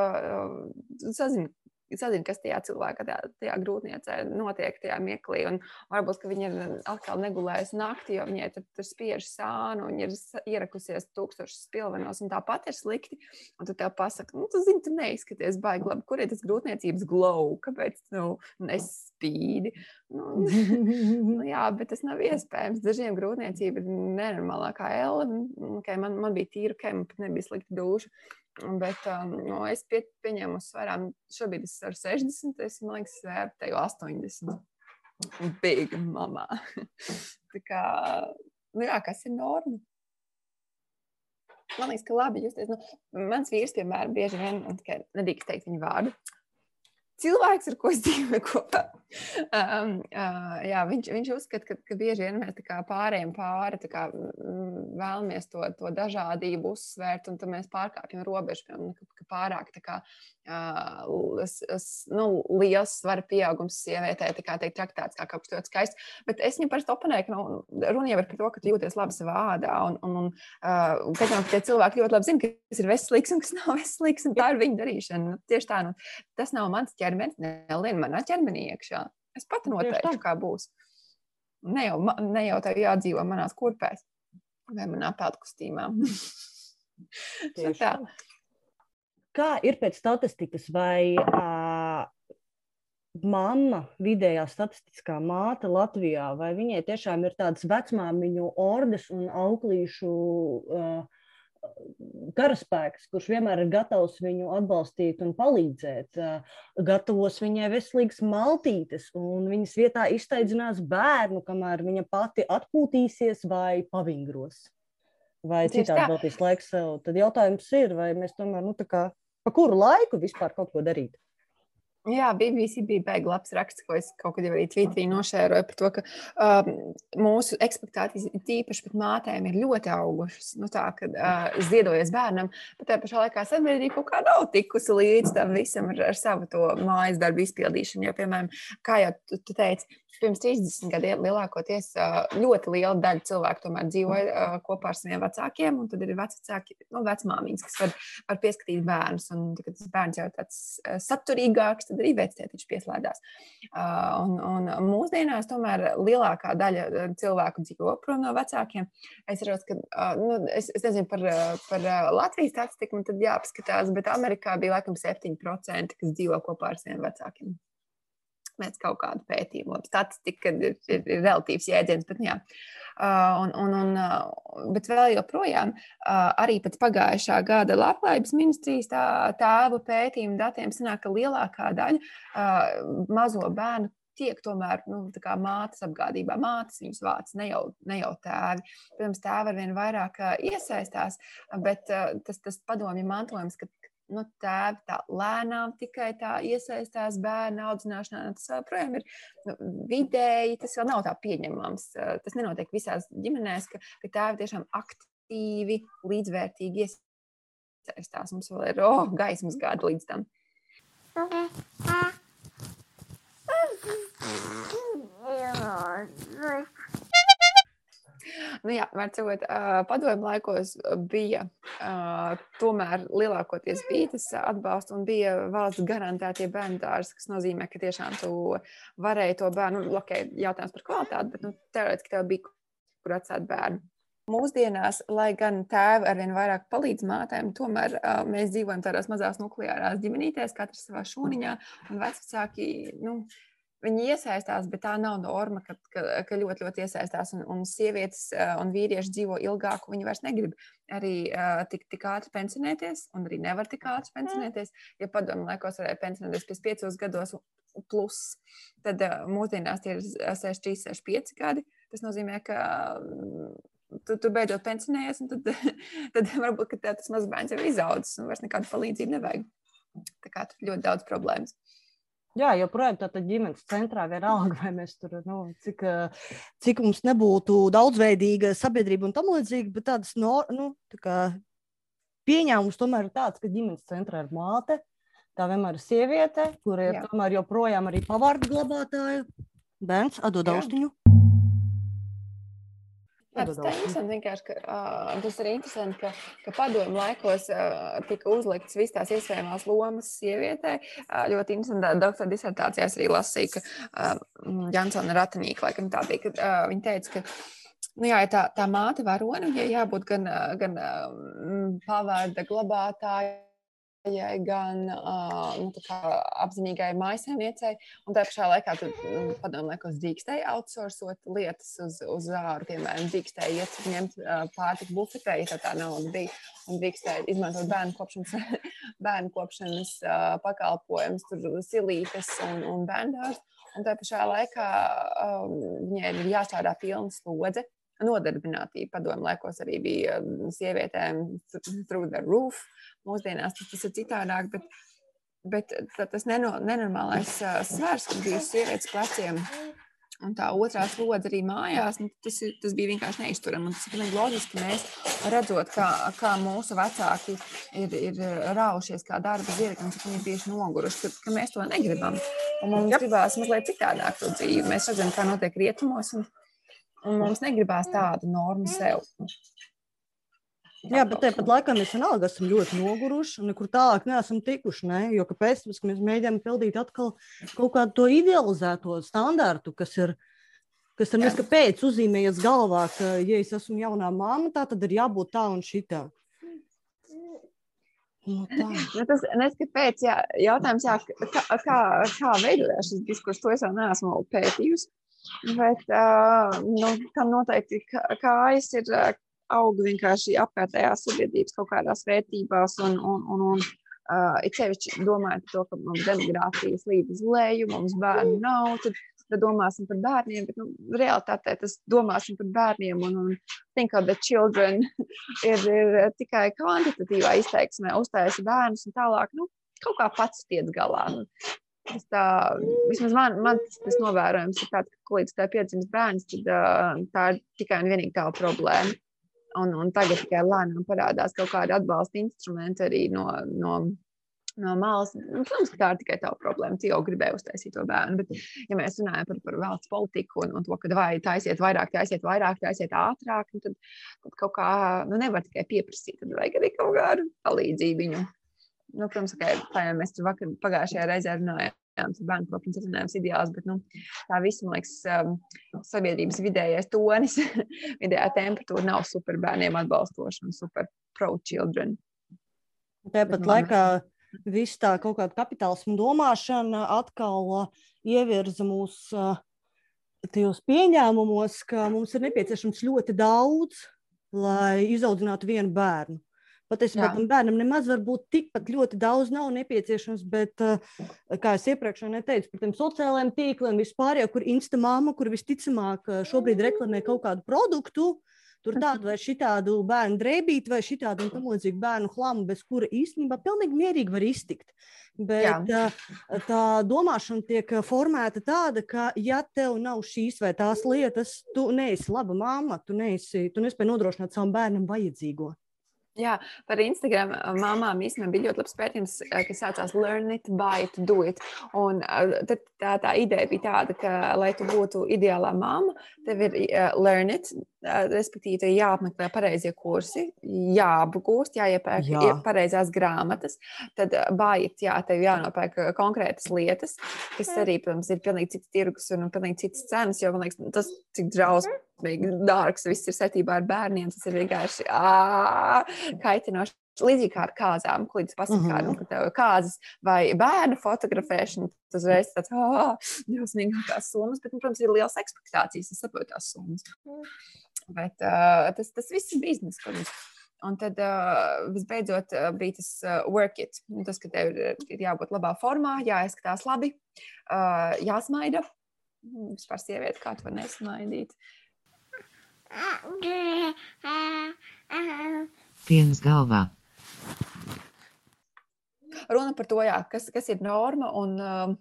[1.16, 1.50] sazinu,
[1.98, 5.42] sazina, kas tajā cilvēkā, tajā, tajā grūtniecē notiek, tajā meklī.
[5.50, 6.58] Un varbūt viņi ir
[6.90, 10.14] atkal negulējuši naktī, jo viņai tur, tur spiež sānu, un ir
[10.50, 13.20] ierakusies tūkstošos spilvenos, un tāpat ir slikti.
[13.60, 17.08] Un tu tev pasaki, nu, tu zini, tu neizskaties baigi labi, kur ir tas grūtniecības
[17.10, 18.36] glow, kāpēc nu,
[18.70, 19.74] nespīdi.
[20.14, 20.36] Nu,
[21.30, 22.84] nu, jā, bet tas nav iespējams.
[22.86, 25.42] Dažiem grūtniecība ir nenormālākā elle.
[25.80, 28.12] Okay, man, man bija tīra, pat nebija slikta duša.
[28.60, 33.78] Bet um, no, es pie, pieņēmu svērām, šobrīd es esmu 60, es man liekas, vērtēju
[33.80, 34.58] 80.
[35.64, 36.46] Big mamā.
[37.54, 37.84] Tā kā,
[38.76, 39.80] nu jā, kas ir norma?
[41.78, 42.72] Man liekas, ka labi justies.
[42.72, 46.14] Nu, mans vīrs, piemēram, bieži vien, tikai nedrīkst teikt viņu vārdu,
[47.22, 48.84] cilvēks, ar ko es dzīvoju kopā.
[49.50, 55.50] Um, uh, jā, viņš, viņš uzskata, ka, ka bieži vien mēs pārējām pāri, kā, vēlamies
[55.50, 59.98] to, to dažādību uzsvērt, un tad mēs pārkāpjam robežu, piemēram, ka, ka pārāk kā,
[60.50, 66.10] uh, es, es, nu, liels svara pieaugums sievietē tiek traktēts kā kaut kas ļoti skaists.
[66.28, 68.98] Bet es viņam parasti oponēju, ka nu, runa jau ir par to, ka tu jūties
[69.00, 69.76] labi savā ādā.
[69.90, 73.44] Un, un, un uh, kad jau tie cilvēki ļoti labi zina, kas ir veselīgs un
[73.44, 75.24] kas nav veselīgs, un tā ir viņa darīšana.
[75.26, 75.96] Nu, tieši tā, nu,
[76.40, 78.99] tas nav mans ķermenis, nelien manā ķermenī iekšā.
[79.38, 80.70] Es pati noteikšu, kā būs.
[81.70, 84.06] Ne jau, ne jau tev jādzīvo manās kurpēs
[84.76, 85.12] vai manā
[87.80, 87.94] tā.
[89.36, 92.04] Kā ir pēc statistikas, vai uh,
[93.24, 101.19] mamma, vidējā statistiskā māte Latvijā, vai viņai tiešām ir tādas vecmāmiņu ordes un auklīšu uh,
[102.38, 106.20] karaspēks, kurš vienmēr ir gatavs viņu atbalstīt un palīdzēt,
[106.86, 114.68] gatavos viņai veselīgas maltītes, un viņas vietā izteidzinās bērnu, kamēr viņa pati atpūtīsies vai pavingros.
[115.50, 116.88] Vai citādi veltīs laiku sev.
[117.06, 119.06] Tad jautājums ir, vai mēs tomēr, nu, tā kā
[119.48, 121.16] pa kuru laiku vispār kaut ko darīt?
[122.08, 125.90] Jā, BBC bija beigas labs raksts, ko es kaut kad arī tvītī nošēroju par to,
[125.98, 126.04] ka
[126.40, 126.70] um,
[127.20, 130.54] mūsu ekspektācijas, tīpaši pret mātēm, ir ļoti augušas.
[130.62, 132.48] Nu, tā, kad uh, ziedojas bērnam,
[132.80, 136.48] bet tajā pašā laikā sabiedrība kaut kā nav tikusi līdz tam visam ar, ar savu
[136.50, 138.08] to mājas darbu izpildīšanu.
[138.08, 138.48] Jo, piemēram,
[138.88, 141.92] kā jau tu, tu teici, pirms 30 gadiem lielākoties
[142.36, 147.66] ļoti liela daļa cilvēku tomēr dzīvoja kopā ar saviem vecākiem, tad ir vecāki, nu, vecmāmiņas,
[147.68, 147.94] kas var,
[148.32, 149.30] var pieskatīt bērnus.
[149.36, 150.60] Un, kad tas bērns jau ir tāds
[151.06, 153.24] saturīgāks, tad arī vectētiņš pieslēdzās.
[153.70, 158.90] Un, un mūsdienās tomēr lielākā daļa cilvēku dzīvo prom no vecākiem.
[159.30, 161.24] Es redzu, ka, nu, es, es nezinu par,
[161.70, 166.82] par Latvijas statistiku, man tad jāapskatās, bet Amerikā bija laikam 7%, kas dzīvo kopā ar
[166.82, 167.58] saviem vecākiem
[168.60, 169.82] pēc kaut kāda pētījuma.
[169.88, 172.40] Statistika ir, ir, ir relatīvs jēdziens, bet, jā.
[173.00, 178.92] Uh, un, un, un, uh, bet vēl joprojām, uh, arī pēc pagājušā gada labklājības ministrijas
[178.92, 179.04] tā,
[179.40, 183.88] tēva pētījuma datiem sanāk, ka lielākā daļa mazo bērnu
[184.20, 185.06] tiek tomēr nu,
[185.40, 186.36] mātes apgādībā.
[186.44, 188.66] Mātes viņus vāc, ne jau, ne jau tēvi.
[188.98, 190.20] Protams, tēvi ar vien vairāk
[190.50, 191.16] iesaistās,
[191.64, 193.70] bet tas, tas padomju mantojums, ka
[194.14, 198.24] nu, tēvi tā lēnām tikai tā iesaistās bērnu audzināšanā.
[198.38, 199.06] Tas joprojām ir
[199.48, 199.56] nu,
[199.92, 201.88] vidēji, tas vēl nav tā pieņemams.
[202.26, 208.36] Tas nenotiek visās ģimenēs, ka, ka tēvi tiešām aktīvi, līdzvērtīgi iesaistās.
[208.36, 210.28] Mums vēl ir oh, gaismas gadi līdz tam.
[218.64, 219.44] Nu, jā, var sakot,
[219.90, 220.74] padomju laikos
[221.12, 221.46] bija
[222.60, 228.18] tomēr lielākoties bija tas atbalsts un bija valsts garantētie bērnu dārzi, kas nozīmē, ka tiešām
[228.20, 228.32] tu
[229.02, 233.48] varēji to bērnu, nu, ok, jautājums par kvalitāti, bet nu, teorētiski tev bija kur atstāt
[233.50, 233.82] bērnu.
[234.30, 239.98] Mūsdienās, lai gan tēvi arvien vairāk palīdz mātēm, tomēr uh, mēs dzīvojam tādās mazās nukleārās
[240.04, 241.56] ģimenītēs, katrs savā šūniņā,
[241.90, 242.68] un vecāki,
[243.02, 243.49] nu, uh,
[243.80, 247.32] Viņi iesaistās, bet tā nav norma, ka, ka, ka ļoti, ļoti iesaistās.
[247.38, 248.26] Un, un sievietes
[248.60, 250.58] un vīrieši dzīvo ilgāk, viņi vairs negrib
[250.92, 254.74] arī uh, tik, tik ātri pensionēties, un arī nevar tik ātri pensionēties.
[255.00, 257.36] Ja padomu laikos varēja pensionēties pēc piecos gados,
[257.88, 258.20] plus,
[258.84, 261.64] tad uh, mūsdienās tie ir 63, 65 gadi.
[261.90, 262.60] Tas nozīmē, ka
[264.06, 265.52] tu, tu beidzot pensionējies, un tad,
[266.18, 269.48] tad varbūt tas mazs bērns jau ir izaudzis, un vairs nekādu palīdzību nevajag.
[270.24, 271.56] Tā kā tur ļoti daudz problēmas.
[272.38, 275.82] Jā, joprojām tādā ģimenes centrā vienalga, vai mēs tur, nu, cik,
[276.62, 281.18] cik mums nebūtu daudzveidīga sabiedrība un tam līdzīgi, bet tādas no, nu, tā kā
[282.30, 284.78] pieņēmums tomēr ir tāds, ka ģimenes centrā ir māte,
[285.38, 287.06] tā vienmēr ir sieviete, kur ir Jā.
[287.10, 289.24] tomēr joprojām arī pavārdu glabātāja.
[289.80, 290.90] Bērns atdod austiņu.
[290.92, 291.09] Jā,
[293.48, 296.12] tas, ir vienkārši, ka, uh, tas ir interesanti, ka,
[296.46, 300.80] ka padomu laikos uh, tika uzliktas visas tās iespējamās lomas sievietei.
[301.06, 306.36] Uh, ļoti interesanti, doktora disertācijās arī lasīja, ka uh, Jansona Rataņīka, laikam tā bija, ka
[306.36, 307.26] uh, viņa teica, ka
[308.00, 310.28] Nu jā, tā, tā māte varone, ja jābūt gan,
[310.60, 313.49] gan um, pavārda glabātājai,
[314.46, 315.72] gan uh, nu,
[316.44, 317.76] apzinīgai maisaimniecei.
[318.08, 322.66] Un tā pašā laikā tu mm, padomu laikos drīkstēji outsourcot lietas uz, uz āru.
[322.70, 326.32] Piemēram, drīkstēji iet ņemt uh, pārtiku bufetē, ja tā tā nauda bija.
[326.70, 328.36] Un drīkstēji izmantot bērnu kopšanas,
[329.06, 333.42] bērnu kopšanas uh, pakalpojumus, tur silītes un, un bērndārus.
[333.78, 334.70] Un tā pašā laikā
[335.26, 335.60] um,
[335.92, 337.68] viņai ir jāstrādā pilna slodze.
[338.00, 340.22] Nodarbinātība padomu laikos arī bija
[340.56, 341.26] sievietēm
[341.90, 342.62] through the roof.
[343.10, 344.80] Mūsdienās tas, tas ir citādāk, bet,
[345.50, 345.76] bet
[346.14, 347.36] tas neno, nenormālais
[347.74, 349.42] svars, kas bija uz sievietes pleciem.
[350.20, 353.70] Un tā otrā slodze arī mājās, nu, tas, ir, tas bija vienkārši neizturami.
[353.70, 354.82] Un Tas ir pilnīgi loģiski, ka mēs
[355.32, 355.86] redzot, kā,
[356.18, 357.38] kā mūsu vecāki
[357.80, 358.20] ir, ir
[358.58, 362.20] raušies kā darba zirgi, un cik viņi ir bijuši noguruši, ka, ka mēs to negribam.
[362.66, 363.06] Un mums yep.
[363.06, 364.68] gribās mazliet citādāk to dzīvi.
[364.68, 366.28] Mēs redzam, kā notiek rietumos, un,
[367.08, 369.06] un mums negribās tādu normu sev.
[370.88, 374.88] Jā, bet tāpat laikā mēs vienalga esam ļoti noguruši un nekur tālāk neesam tikuši.
[374.88, 375.00] Ne?
[375.18, 375.66] Jo kāpēc?
[375.66, 377.16] Tāpēc, ka mēs mēģinām pildīt atkal
[377.52, 380.16] kaut kādu to idealizēto standārtu, kas ir.
[381.00, 384.98] Kas ir mēs kāpēc uzzīmējies galvā, ka, ja es esmu jaunā māma, tā tad ir
[384.98, 386.02] jābūt tā un šitā.
[388.28, 388.66] Nu, tā.
[388.68, 391.78] Nu, tas nes, kāpēc, jā, jautājums, jā, kā, kā,
[392.18, 394.92] kā veidojās šis diskurss, to es vēl neesmu pētījusi.
[395.56, 397.80] Bet uh, nu, tam noteikti
[398.20, 398.92] kājas ir
[399.56, 405.46] aug vienkārši apkārtējās sabiedrības kaut kādās vērtībās un, un, un, un uh, it sevišķi domājot
[405.46, 408.98] par to, ka mums demogrāfijas līdz uz leju, mums bērnu nav, tad,
[409.30, 410.70] tad domāsim par bērniem, bet nu,
[411.02, 413.32] realitātē tas domāsim par bērniem un, un
[413.78, 414.84] think of the children
[415.52, 419.50] ir, ir tikai kvantitatīvā izteiksmē, uztaisa bērnus un tālāk, nu,
[419.84, 421.08] kaut kā pats tiec galā.
[421.16, 421.26] Nu,
[421.90, 422.24] Tas tā,
[422.90, 427.00] vismaz man, man tas, tas novērojums ir tāds, ka līdz tā piedzimst bērns, tad uh,
[427.16, 428.94] tā ir tikai un vienīgi tā problēma.
[429.58, 433.80] Un, un tagad tikai lēnām parādās kaut kādi atbalsta instrumenti arī no, no,
[434.62, 435.16] no malas.
[435.18, 436.78] Nu, protams, ka tā ir tikai tā problēma.
[436.78, 438.20] Tu jau gribēji uztaisīt to bērnu.
[438.22, 441.94] Bet, ja mēs runājam par, par valsts politiku un, un to, ka vai taisiet vairāk,
[441.96, 443.78] taisiet vairāk, taisiet ātrāk, nu, tad,
[444.26, 444.72] tad kaut kā
[445.10, 446.20] nu, nevar tikai pieprasīt.
[446.22, 448.12] Tad vajag arī kaut kādu palīdzību.
[448.96, 451.76] Nu, protams, ka tā jau mēs tur vakar, pagājušajā reizē runājām.
[452.00, 453.76] Tas bērnu kopšanas atvaļinājums ideāls, bet nu,
[454.30, 455.34] tā viss, man liekas, um,
[455.84, 457.36] sabiedrības vidējais tonis,
[458.04, 460.88] vidējā temperatūra nav super bērniem atbalstoša un super
[461.20, 461.98] pro-children.
[463.12, 463.84] Tāpat laikā
[464.48, 469.36] viss tā kaut kāda kapitālisma domāšana atkal uh, ievirza mūs uh,
[470.32, 473.86] tajos pieņēmumos, ka mums ir nepieciešams ļoti daudz,
[474.36, 476.20] lai izaudzinātu vienu bērnu.
[476.70, 480.78] Patiesībā tam bērnam nemaz varbūt tikpat ļoti daudz nav nepieciešams, bet, uh,
[481.42, 486.12] kā es iepriekš jau teicu, par tiem sociālajiem tīkliem vispār, jau kur instamāma, kur visticamāk
[486.12, 488.12] uh, šobrīd reklamē kaut kādu produktu,
[488.62, 492.90] tur tādu vai šitādu bērnu drēbīti vai šitādu un tam līdzīgu bērnu hlamu, bez kura
[492.94, 494.70] īstenībā pilnīgi mierīgi var iztikt.
[495.18, 495.88] Bet Jā.
[495.88, 501.66] uh, tā domāšana tiek formēta tāda, ka, ja tev nav šīs vai tās lietas, tu
[501.74, 505.50] neesi laba mamma, tu neesi, tu nespēji nodrošināt savam bērnam vajadzīgo.
[506.20, 506.36] Jā,
[506.68, 511.00] par Instagram māmām īstenībā bija ļoti labs pētījums, eh, kas saucās Learn it, buy it,
[511.08, 511.40] do it.
[511.78, 515.96] Un eh, tad tā, tā ideja bija tāda, ka, lai tu būtu ideālā mamma,
[516.28, 520.28] tev ir uh, learn it, uh, respektīvi, jāapmeklē pareizie kursi,
[520.78, 522.38] jāapgūst, jāiepērk Jā.
[522.46, 523.58] pareizās grāmatas,
[524.00, 526.96] tad buy it, jā, tev jānopērk konkrētas lietas,
[527.38, 530.92] kas arī, protams, ir pilnīgi cits tirgus un pilnīgi cits cenas, jo, man liekas, tas,
[531.18, 535.84] cik drausmīgi dārgs viss ir saistībā ar bērniem, tas ir vienkārši ā,
[536.24, 536.76] kaitinoši.
[537.00, 538.86] Līdzīgi kā ar kāzām, ko līdz pasakām, Mhm.
[538.86, 538.98] mm -hmm.
[539.00, 542.50] ka tev ir kāzas vai bērnu fotografēšana, tas uzreiz tāds-
[543.32, 546.84] drausmīgākās summas, bet, nu, protams, ir liels ekspektācijas, es saprotu tās summas.
[547.88, 550.12] Bet uh, tas, tas viss ir biznesa, protams.
[550.62, 553.80] Un tad uh, visbeidzot uh, bija tas uh, work it.
[553.88, 556.92] Nu, Tas, ka tev ir, ir jābūt labā formā, jāizskatās labi,
[557.50, 558.60] uh, jāsmaida.
[559.24, 561.32] Mm, Vispār sieviete, kā to nesmaidīt.
[565.88, 566.68] Piens galvā.
[569.30, 571.78] runa par to, jā, kas, kas ir norma un uh,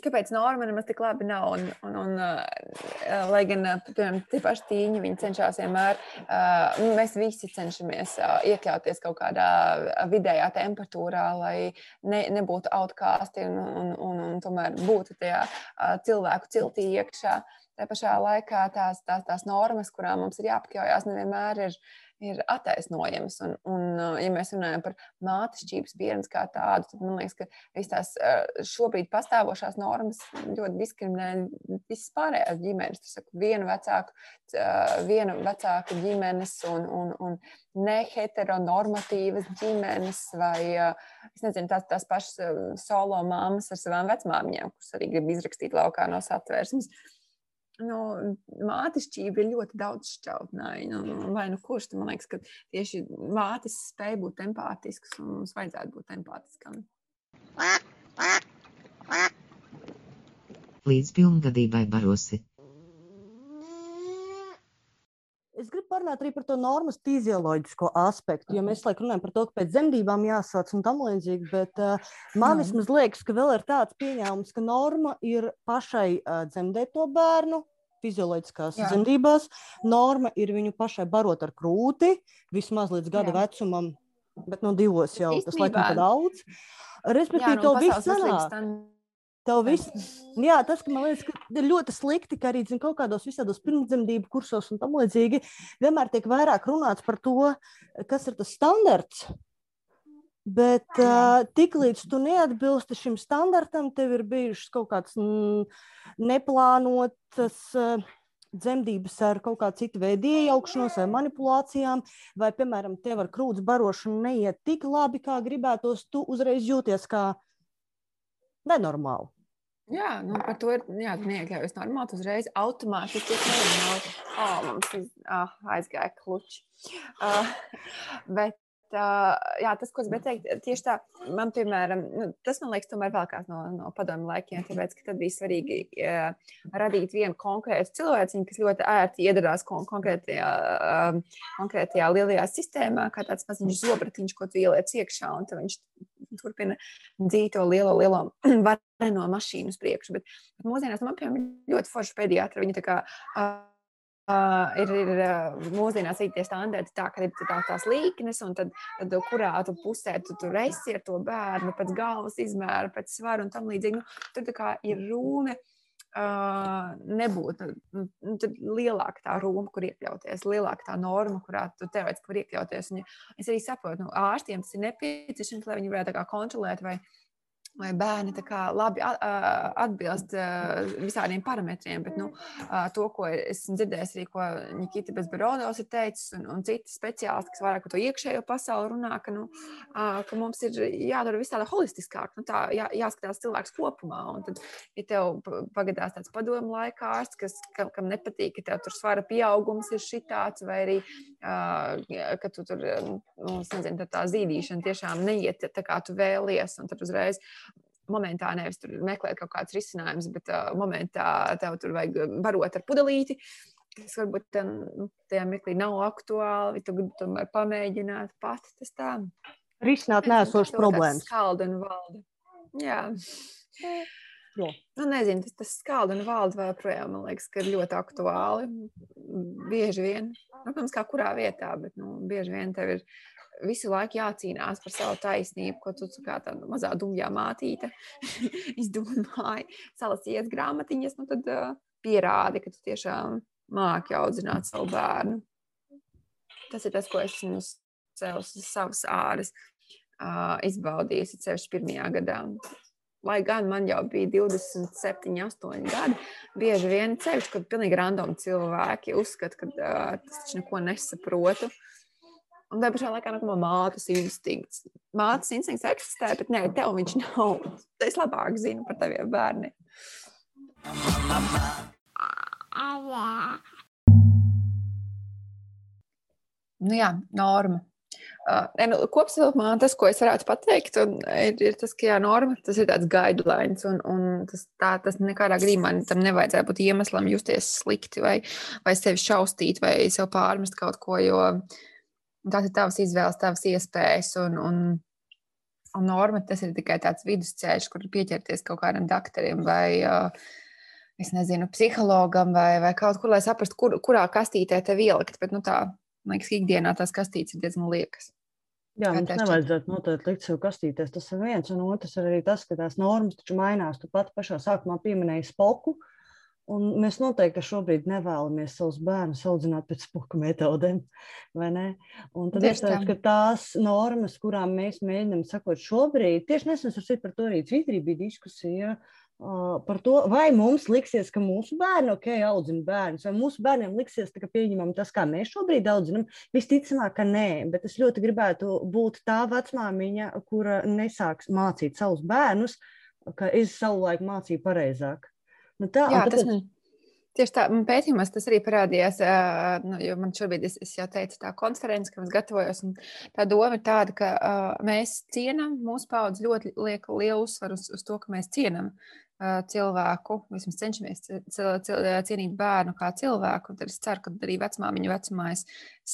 [0.00, 1.50] Kāpēc norma nemaz tik labi nav?
[1.52, 7.12] Un, un, un, uh, lai gan, piemēram, tie paši tīņi, viņi cenšas vienmēr, uh, mēs
[7.20, 9.50] visi cenšamies uh, iekļauties kaut kādā
[10.08, 11.56] vidējā temperatūrā, lai
[12.08, 17.42] ne, nebūtu outcasti un, un, un, un tomēr būtu tajā uh, cilvēku ciltī iekšā.
[17.78, 21.78] Tā pašā laikā tās, tās, tās normas, kurām mums ir jāpakļaujas, nevienmēr ir
[22.22, 23.38] ir attaisnojams.
[23.44, 24.94] Un, un, uh, ja mēs runājam par
[25.26, 30.78] mātešķības pieredzi kā tādu, tad man liekas, ka visas tās uh, šobrīd pastāvošās normas ļoti
[30.78, 31.30] diskriminē
[31.90, 33.02] visas pārējās ģimenes.
[33.02, 34.14] Tas ir viena vecāka,
[34.56, 37.38] uh, viena vecāka ģimenes un, un, un
[37.88, 40.92] neheteronormatīvas ģimenes, vai
[41.40, 46.20] nezinu, tās, tās pašas solo māmas ar savām vecmāmiņām, kuras arī grib izrakstīt laukā no
[46.22, 46.90] satvērsmes.
[47.82, 47.98] Nu,
[48.68, 50.88] mātešķība ir ļoti daudz šķautnēji.
[50.92, 52.40] Nu, vai nu kurš, man liekas, ka
[52.74, 56.82] tieši mātes spēja būt empātisks un mums vajadzētu būt empātiskam.
[60.88, 62.42] Līdz pilngadībai barosi.
[65.62, 69.44] Es gribu parunāt arī par to normas fizioloģisko aspektu, jo mēs laikam runājam par to,
[69.46, 73.66] ka pēc dzemdībām jāsauc un tam līdzīgi, bet uh, man vismaz liekas, ka vēl ir
[73.68, 77.62] tāds pieņēmums, ka norma ir pašai uh, dzemdēt to bērnu,
[78.02, 78.90] fizioloģiskās Jā.
[78.92, 79.48] dzemdībās.
[79.88, 82.16] Norma ir viņu pašai barot ar krūti
[82.54, 83.36] vismaz līdz gada Jā.
[83.42, 83.92] vecumam,
[84.46, 85.44] bet no divos jau Īstenībā.
[85.50, 86.42] tas laikam ir daudz.
[87.02, 88.82] Respektīvi, Jā, no to viss sanāk.
[89.42, 89.88] Tev viss,
[90.38, 93.58] jā, tas, ka man liekas, ka ir ļoti slikti, ka arī zin, kaut kādos visādos
[93.64, 95.40] pirmsdzemdību kursos un tam līdzīgi
[95.82, 97.50] vienmēr tiek vairāk runāts par to,
[98.06, 99.24] kas ir tas standarts.
[100.42, 105.68] Bet uh, tiklīdz tu neatbilsti šim standartam, tev ir bijušas kaut kādas mm,
[106.18, 108.02] neplānotas uh,
[108.52, 112.02] dzemdības ar kaut kādu citu veidu iejaukšanos vai manipulācijām,
[112.38, 117.30] vai, piemēram, tev ar krūts barošanu neiet tik labi, kā gribētos, tu uzreiz jūties kā
[118.68, 119.30] nenormāli.
[119.92, 122.16] Jā, nu, par to ir jā, neiekļaujas normāli.
[122.16, 124.12] Uzreiz automātiski ir nenormāli.
[124.32, 126.62] Oh, mums iz, oh, aizgāja kluči.
[127.20, 127.50] Uh,
[128.30, 128.56] bet
[128.96, 130.96] uh, jā, tas, ko es gribēju teikt, tieši tā,
[131.36, 135.06] man, piemēram, nu, tas man liekas, tomēr vēl kāds no, no padomu laikiem, tāpēc, ka
[135.08, 136.52] tad bija svarīgi uh,
[136.82, 143.26] radīt vienu konkrētu cilvēciņu, kas ļoti ērti iedarās kon konkrētajā, uh, konkrētajā lielajā sistēmā, kā
[143.28, 145.80] tāds maziņš zobratiņš, ko tu ieliec iekšā, un tad viņš
[146.40, 146.78] turpina
[147.20, 148.24] dzīt to lielo, lielo
[148.68, 150.18] vareno mašīnu uz priekšu.
[150.18, 153.52] Bet, bet mūsdienās man, piemēram, ļoti forši pediatri, viņi tā kā uh,
[154.30, 155.20] Uh, ir, ir
[155.74, 159.74] mūsdienās ir tie standarti, tā, ka ir tā, tās līknes, un tad, tad kurā tu
[159.80, 163.98] pusē tu tur esi ar to bērnu, pēc galvas izmēra, pēc svara un tam līdzīgi.
[163.98, 164.04] Nu,
[164.36, 165.58] tur tā kā ir rūme.
[166.12, 168.34] Uh, nebūtu nu, nu,
[168.76, 172.90] lielāka tā rūma, kur iekļauties, lielāka tā norma, kurā tu teorētiski var iekļauties.
[172.92, 176.98] Un, ja es arī saprotu, nu, ārstiem tas ir nepieciešams, lai viņi varētu kontrolēt vai
[177.80, 178.34] lai bērni
[178.76, 180.34] labi atbilst
[181.00, 182.02] visādiem parametriem.
[182.04, 182.28] Bet nu,
[182.94, 187.64] to, ko esmu dzirdējis, arī ko Nikita Bezbarodovs ir teicis, un, un citi speciālisti, kas
[187.64, 189.46] vairāk par to iekšējo pasauli runā, ka, nu,
[189.94, 190.76] ka mums ir
[191.08, 194.20] jādara viss tāda holistiskāk, nu, tā, jā, jāskatās cilvēks kopumā.
[194.36, 194.60] Un tad,
[194.98, 195.40] ja tev
[195.76, 200.02] pagadās tāds padomu laikā ārsts, kas, kam, kam nepatīk, ka tev tur svara pieaugums ir
[200.02, 200.98] šitāds, vai arī,
[201.40, 206.90] ka tu tur, nu, nezinu, tā, tā zīdīšana tiešām neiet tā, kā tu vēlies, un
[206.90, 207.40] tad uzreiz
[208.10, 211.26] momentā nevis meklēt kaut kādus risinājumus, bet uh, momentā
[211.62, 213.38] tev tur vajag barot ar pudelīti,
[213.96, 216.82] kas varbūt tam, nu, tajā mirklī nav aktuāli.
[216.84, 219.14] Tu gribi tomēr pamēģināt pati tas tā.
[219.82, 221.24] Risināt nēsošas problēmas.
[221.26, 222.22] Skalda un valda.
[222.80, 223.00] Jā.
[224.56, 224.68] Jo.
[224.98, 228.68] Nu, nezinu, tas, tas skalda un valda vēl projām, man liekas, ka ir ļoti aktuāli.
[229.72, 233.04] Bieži vien, nu, protams, kā kurā vietā, bet nu, bieži vien tev ir
[233.66, 237.90] visu laiku jācīnās par savu taisnību, ko tu kā tāda mazā dumjā mātīte
[238.82, 239.68] izdomāji,
[240.00, 243.40] salasījies grāmatiņas, nu tad uh, pierādi, ka tu tiešām
[243.72, 245.40] māki audzināt savu bērnu.
[246.72, 247.60] Tas ir tas, ko es esmu
[248.18, 252.40] sev savas āras uh, izbaudījusi sevišķi pirmajā gadā.
[253.22, 256.16] Lai gan man jau bija 27, 8 gadi,
[256.58, 261.70] bieži vien ceļš, kad pilnīgi random cilvēki uzskata, ka uh, tas taču neko nesaprotu.
[261.70, 261.80] Uh,
[262.72, 264.86] Un tā pašā laikā nāk no mātes instinkts.
[265.16, 267.66] Mātes instinkts eksistē, bet nē, tev viņš nav.
[268.00, 269.74] Es labāk zinu par taviem bērniem.
[276.82, 277.84] Nu jā, norma.
[278.42, 282.80] Uh, nu, Kopsavilkumā tas, ko es varētu pateikt, ir, ir tas, ka jā, norma tas
[282.80, 287.68] ir tāds guidelines, un, un tas, tā, tas nekādā gadījumā tam nevajadzētu būt iemeslam justies
[287.84, 288.34] slikti vai,
[288.82, 291.78] vai sevi šaustīt vai sev pārmest kaut ko, jo uh,
[292.50, 294.34] Tas ir tavs izvēles, tavs iespējas.
[294.42, 294.78] Un, un
[295.92, 300.00] Un norma tas ir tikai tāds vidusceļš, kur pieķerties kaut kādam doktoram vai,
[301.36, 305.36] nezinu, psihologam vai, vai kaut kur, lai saprastu, kur, kurā kastītē tev ielikt.
[305.42, 305.82] Bet, nu, tā,
[306.24, 308.32] man liekas, ikdienā tās kastītes ir diezgan liekas.
[309.00, 311.12] Jā, mums nevajadzētu noteikti likt sev kastīties.
[311.12, 314.00] Tas ir viens, un otrs ir arī tas, ka tās normas taču mainās.
[314.00, 315.98] Tu pat pašā sākumā pieminēji spoku,
[316.70, 321.00] un mēs noteikti šobrīd nevēlamies savus bērnus audzināt pēc spoku metodēm,
[321.58, 321.86] vai ne?
[322.38, 327.08] Un tad es teiktu, ka tās normas, kurām mēs mēģinām sakot šobrīd, tieši nesen ar
[327.08, 329.22] citu par to arī Twitterī bija diskusija, uh,
[329.86, 334.30] par to, vai mums liksies, ka mūsu bērni ok, audzina bērnus, vai mūsu bērniem liksies,
[334.30, 336.28] ka pieņemam tas, kā mēs šobrīd audzinām.
[336.54, 342.78] Visticamāk, ka nē, bet es ļoti gribētu būt tā vecmāmiņa, kura nesāks mācīt savus bērnus,
[343.38, 345.31] ka es savulaik mācīju pareizāk.
[345.80, 346.60] Nu tā, Jā, tas tāpēc- man
[347.38, 349.18] tieši tā, man pētījumos tas arī parādījās,
[349.84, 352.94] nu, jo man šobrīd, es, es jau teicu, tā konference, kam es gatavojos, un
[353.32, 357.88] tā doma ir tāda, ka uh, mēs cienam, mūsu paudze ļoti liek lielu uzsvaru uz,
[357.96, 363.08] uz to, ka mēs cienam uh, cilvēku, vismaz cenšamies ci- cil, cil, cienīt bērnu kā
[363.16, 365.64] cilvēku, un tad es ceru, ka arī vecmāmiņa vecumā es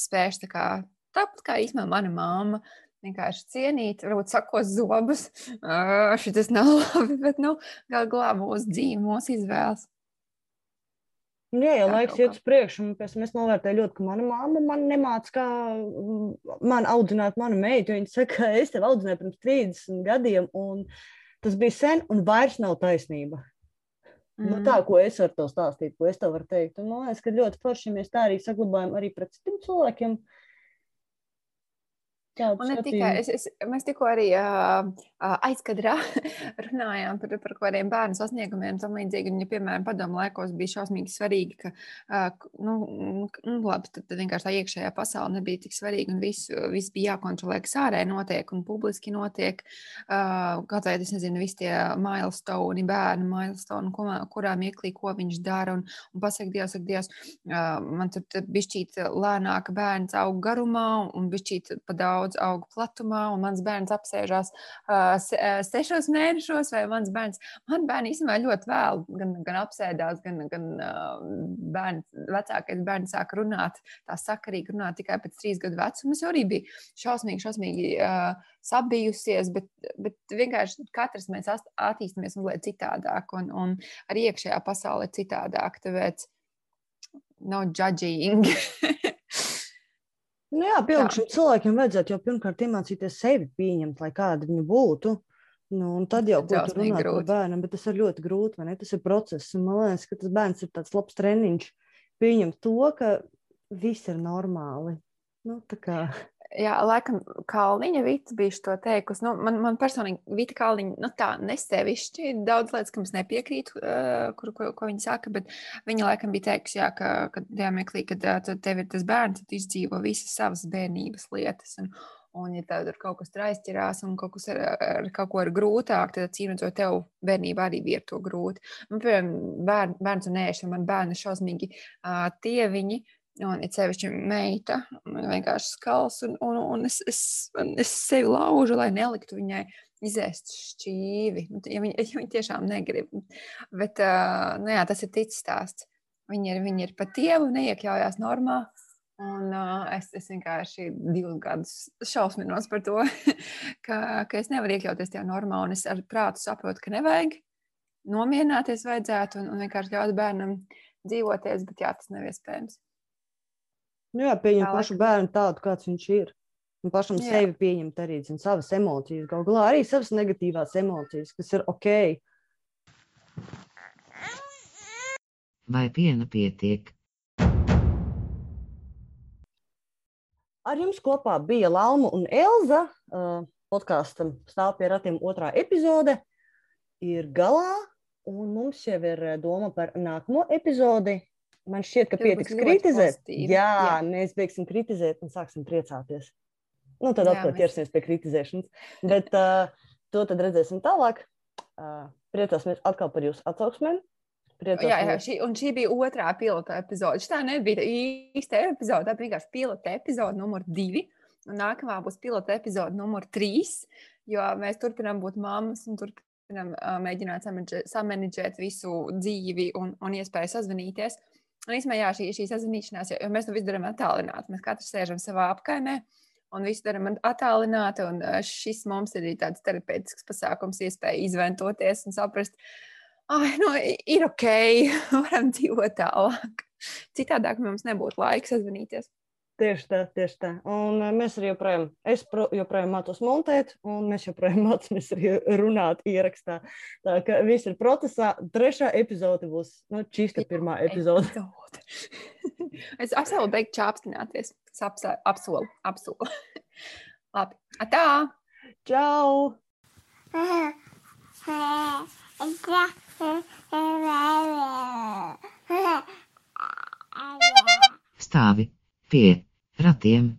[0.05, 0.65] spēšu tā kā,
[1.13, 2.61] tāpat kā īstenībā mana mamma,
[3.05, 5.27] vienkārši cienīt, varbūt sakos zobus,
[5.63, 7.55] uh, šis nav labi, bet, nu,
[7.91, 9.87] gal galā mūsu dzīve, mūsu izvēles.
[11.49, 15.31] Nu, Jā, jau laiks iet uz priekšu, es novērtēju ļoti, ka mana mamma man nemāca,
[15.39, 16.27] kā mm,
[16.69, 17.95] man audzināt manu meitu.
[17.95, 20.83] Viņa saka, ka es tevi audzināju pirms 30 gadiem, un
[21.41, 23.41] tas bija sen, un vairs nav taisnība.
[24.37, 24.45] Mm.
[24.45, 26.77] Nu, tā, ko es varu stāstīt, ko es tev varu teikt.
[26.77, 30.15] Un man liekas, ka ļoti forši, mēs tā arī saglabājam arī pret citiem cilvēkiem.
[30.19, 30.38] Tādu
[32.63, 34.87] Un ne tikai, es, es, mēs tikko arī uh,
[35.45, 35.95] aizkadrā
[36.69, 39.33] runājām par, par kaut kādiem bērnu sasniegumiem un tam līdzīgi.
[39.33, 42.75] Un, ja, piemēram, padomu laikos bija šausmīgi svarīgi, ka, uh, k- nu,
[43.45, 47.15] nu, labi, tad, tad vienkārši tā iekšējā pasaule nebija tik svarīga un viss, viss bija
[47.15, 49.63] jākontrolē, kas ārē notiek un publiski notiek.
[50.07, 53.91] Uh, vai, es nezinu, visi tie milestone, bērnu milestone,
[54.31, 55.83] kurā mirklī, ko viņš dara un,
[56.13, 57.11] un pasaka, Dievs, ak, Dievs,
[57.51, 60.87] uh, man tur bišķīt lēnāk bērns aug garumā
[61.17, 66.83] un bišķīt pa daudz aug platumā, un mans bērns apsēžās uh, se, sešos mēnešos, vai
[66.91, 71.25] mans bērns, man bērni īstenībā ļoti vēl gan, gan apsēdās, gan, gan uh,
[71.75, 76.15] bērns, vecākais bērns sāk runāt, tā sakarīgi runāt tikai pēc trīs gadu vecuma.
[76.17, 79.69] Es arī biju šausmīgi, šausmīgi uh, sabijusies, bet,
[80.01, 83.77] bet vienkārši katrs mēs attīstamies mazliet citādāk, un, un
[84.11, 86.27] arī iekšējā pasaule ir citādāk, tāpēc
[87.39, 88.45] no judging.
[90.49, 95.13] Nu, jā, pieaugušiem cilvēkiem vajadzētu jau pirmkārt iemācīties sevi pieņemt, lai kāda viņa būtu.
[95.77, 97.29] Nu, un tad jau drausmīgi runāt par grūti.
[97.29, 98.73] bērnam, bet tas ir ļoti grūti, vai ne?
[98.79, 99.53] Tas ir process.
[99.57, 101.67] Un man liekas, ka tas bērns ir tāds labs treniņš.
[102.19, 103.11] Pieņemt to, ka
[103.83, 104.95] viss ir normāli.
[105.45, 105.99] Nu, tā kā
[106.57, 107.19] Jā, laikam,
[107.49, 109.21] Kalniņa Vita bija to teikusi.
[109.21, 114.31] Nu, man, man personīgi Vita Kalniņa, nu tā nesevišķi daudz lietas, kam es nepiekrītu, uh,
[114.39, 115.51] kur, ko, ko viņa saka, bet
[115.89, 117.45] viņa laikam bija teikusi, jā, ka, ka
[117.75, 121.77] mirklī, kad uh, tev ir tas bērns, tad izdzīvo visas savas bērnības lietas.
[121.83, 121.93] Un,
[122.37, 125.49] Un, ja tev tur kaut kas aizķerās un kaut kas ar, ar kaut ko ir
[125.53, 128.61] grūtāk, tad cīnoties tev bērnībā arī bija to grūti.
[128.91, 129.31] Man, piemēram,
[129.65, 132.99] bērn, bērns un ēšana, man bērni šausmīgi uh, tieviņi,
[133.39, 137.21] Un ir sevišķi meita, man vienkārši skals, un, un, un es, es,
[137.79, 139.61] es sevi laužu, lai neliktu viņai
[140.03, 143.07] izēst šķīvi, nu, ja viņa, ja viņa tiešām negrib.
[143.75, 145.87] Bet uh, nu, jā, tas ir ticis stāsts.
[146.29, 148.59] Viņa ir, viņa ir pat tievu, neiekļaujās normā.
[149.19, 151.73] Un uh, es, es vienkārši divus gadus
[152.11, 152.99] šausminos par to,
[153.87, 155.65] ka, ka es nevaru iekļauties tajā normā.
[155.75, 157.39] Es ar prātu saprotu, ka nevajag
[158.09, 160.55] nomierināties, vajadzētu un, un vienkārši ļaut bērnam
[161.07, 162.79] dzīvoties, bet jā, tas nav iespējams.
[164.15, 166.35] Nu, jā, pieņemt Tā pašu bērnu tādu, kāds viņš ir.
[166.79, 167.33] Un pašam Jā.
[167.33, 171.87] sevi pieņemt arī zin, savas emocijas, galu galā arī savas negatīvās emocijas, kas ir ok.
[175.69, 176.87] Vai piena pietiek?
[180.69, 182.85] Ar jums kopā bija Lapa un Elza.
[183.11, 186.15] Uh, Podkāstam stāv pie ratiem otrā epizode.
[187.05, 187.75] Ir galā,
[188.25, 191.19] un mums jau ir uh, doma par nākamo epizodi.
[191.67, 193.19] Man šķiet, ka pietiks kritizēt.
[193.19, 193.97] pozitīvi, Jā, jā.
[194.07, 196.31] mēs beigsim kritizēt un sāksim priecāties.
[197.01, 198.69] Nu, tad Jā, atkal mēs- ķersimies pie kritizēšanas.
[199.03, 199.67] Bet uh,
[200.11, 201.21] to tad redzēsim tālāk.
[201.79, 203.99] Uh, priecāsimies atkal par jūsu atsauksmēm.
[203.99, 205.23] Jā, jā Priecāsimies.
[205.23, 207.21] šī, un šī bija otrā pilota epizode.
[207.31, 211.05] Tā nebija īsta epizode, tā bija vienkārši pilota epizode numur divi.
[211.47, 213.85] Un nākamā būs pilota epizode numur trīs,
[214.27, 217.47] jo mēs turpinām būt mammas un turpinām uh, mēģināt
[217.87, 221.15] samanģēt visu dzīvi un, un iespēju sazvanīties.
[221.67, 224.53] Un īstenībā, jā, šī, šī sazvanīšanās, jo mēs to visu darām attālināti.
[224.53, 225.99] Mēs katrs sēžam savā apkaimē
[226.55, 228.05] un visu darām attālināti.
[228.05, 232.55] Uh, šis mums ir tāds terapeitisks pasākums, iespēja izventoties un saprast,
[233.29, 233.73] ah, nu,
[234.07, 234.47] ir ok,
[235.27, 236.65] varam dzīvot tālāk.
[237.17, 239.11] Citādāk mums nebūtu laika sazvanīties.
[239.59, 240.49] Tieši tā, tieši tā.
[240.63, 245.33] Un uh, mēs arī joprojām, es pro, joprojām mācos montēt, un mēs joprojām mācāmies arī
[245.59, 246.61] runāt ierakstā.
[247.03, 248.31] Tā kā viss ir procesā.
[248.55, 251.27] Trešā epizode būs, nu, čista pirmā epizode.
[251.27, 251.83] epizode.
[253.03, 254.53] es apsolu beigt čāpstināties.
[254.71, 256.29] Es apsolu, apsolu.
[257.35, 258.05] Labi, atā!
[258.87, 259.59] Čau!
[268.19, 268.69] Stāvi
[269.11, 269.48] pie
[269.79, 270.35] ratiem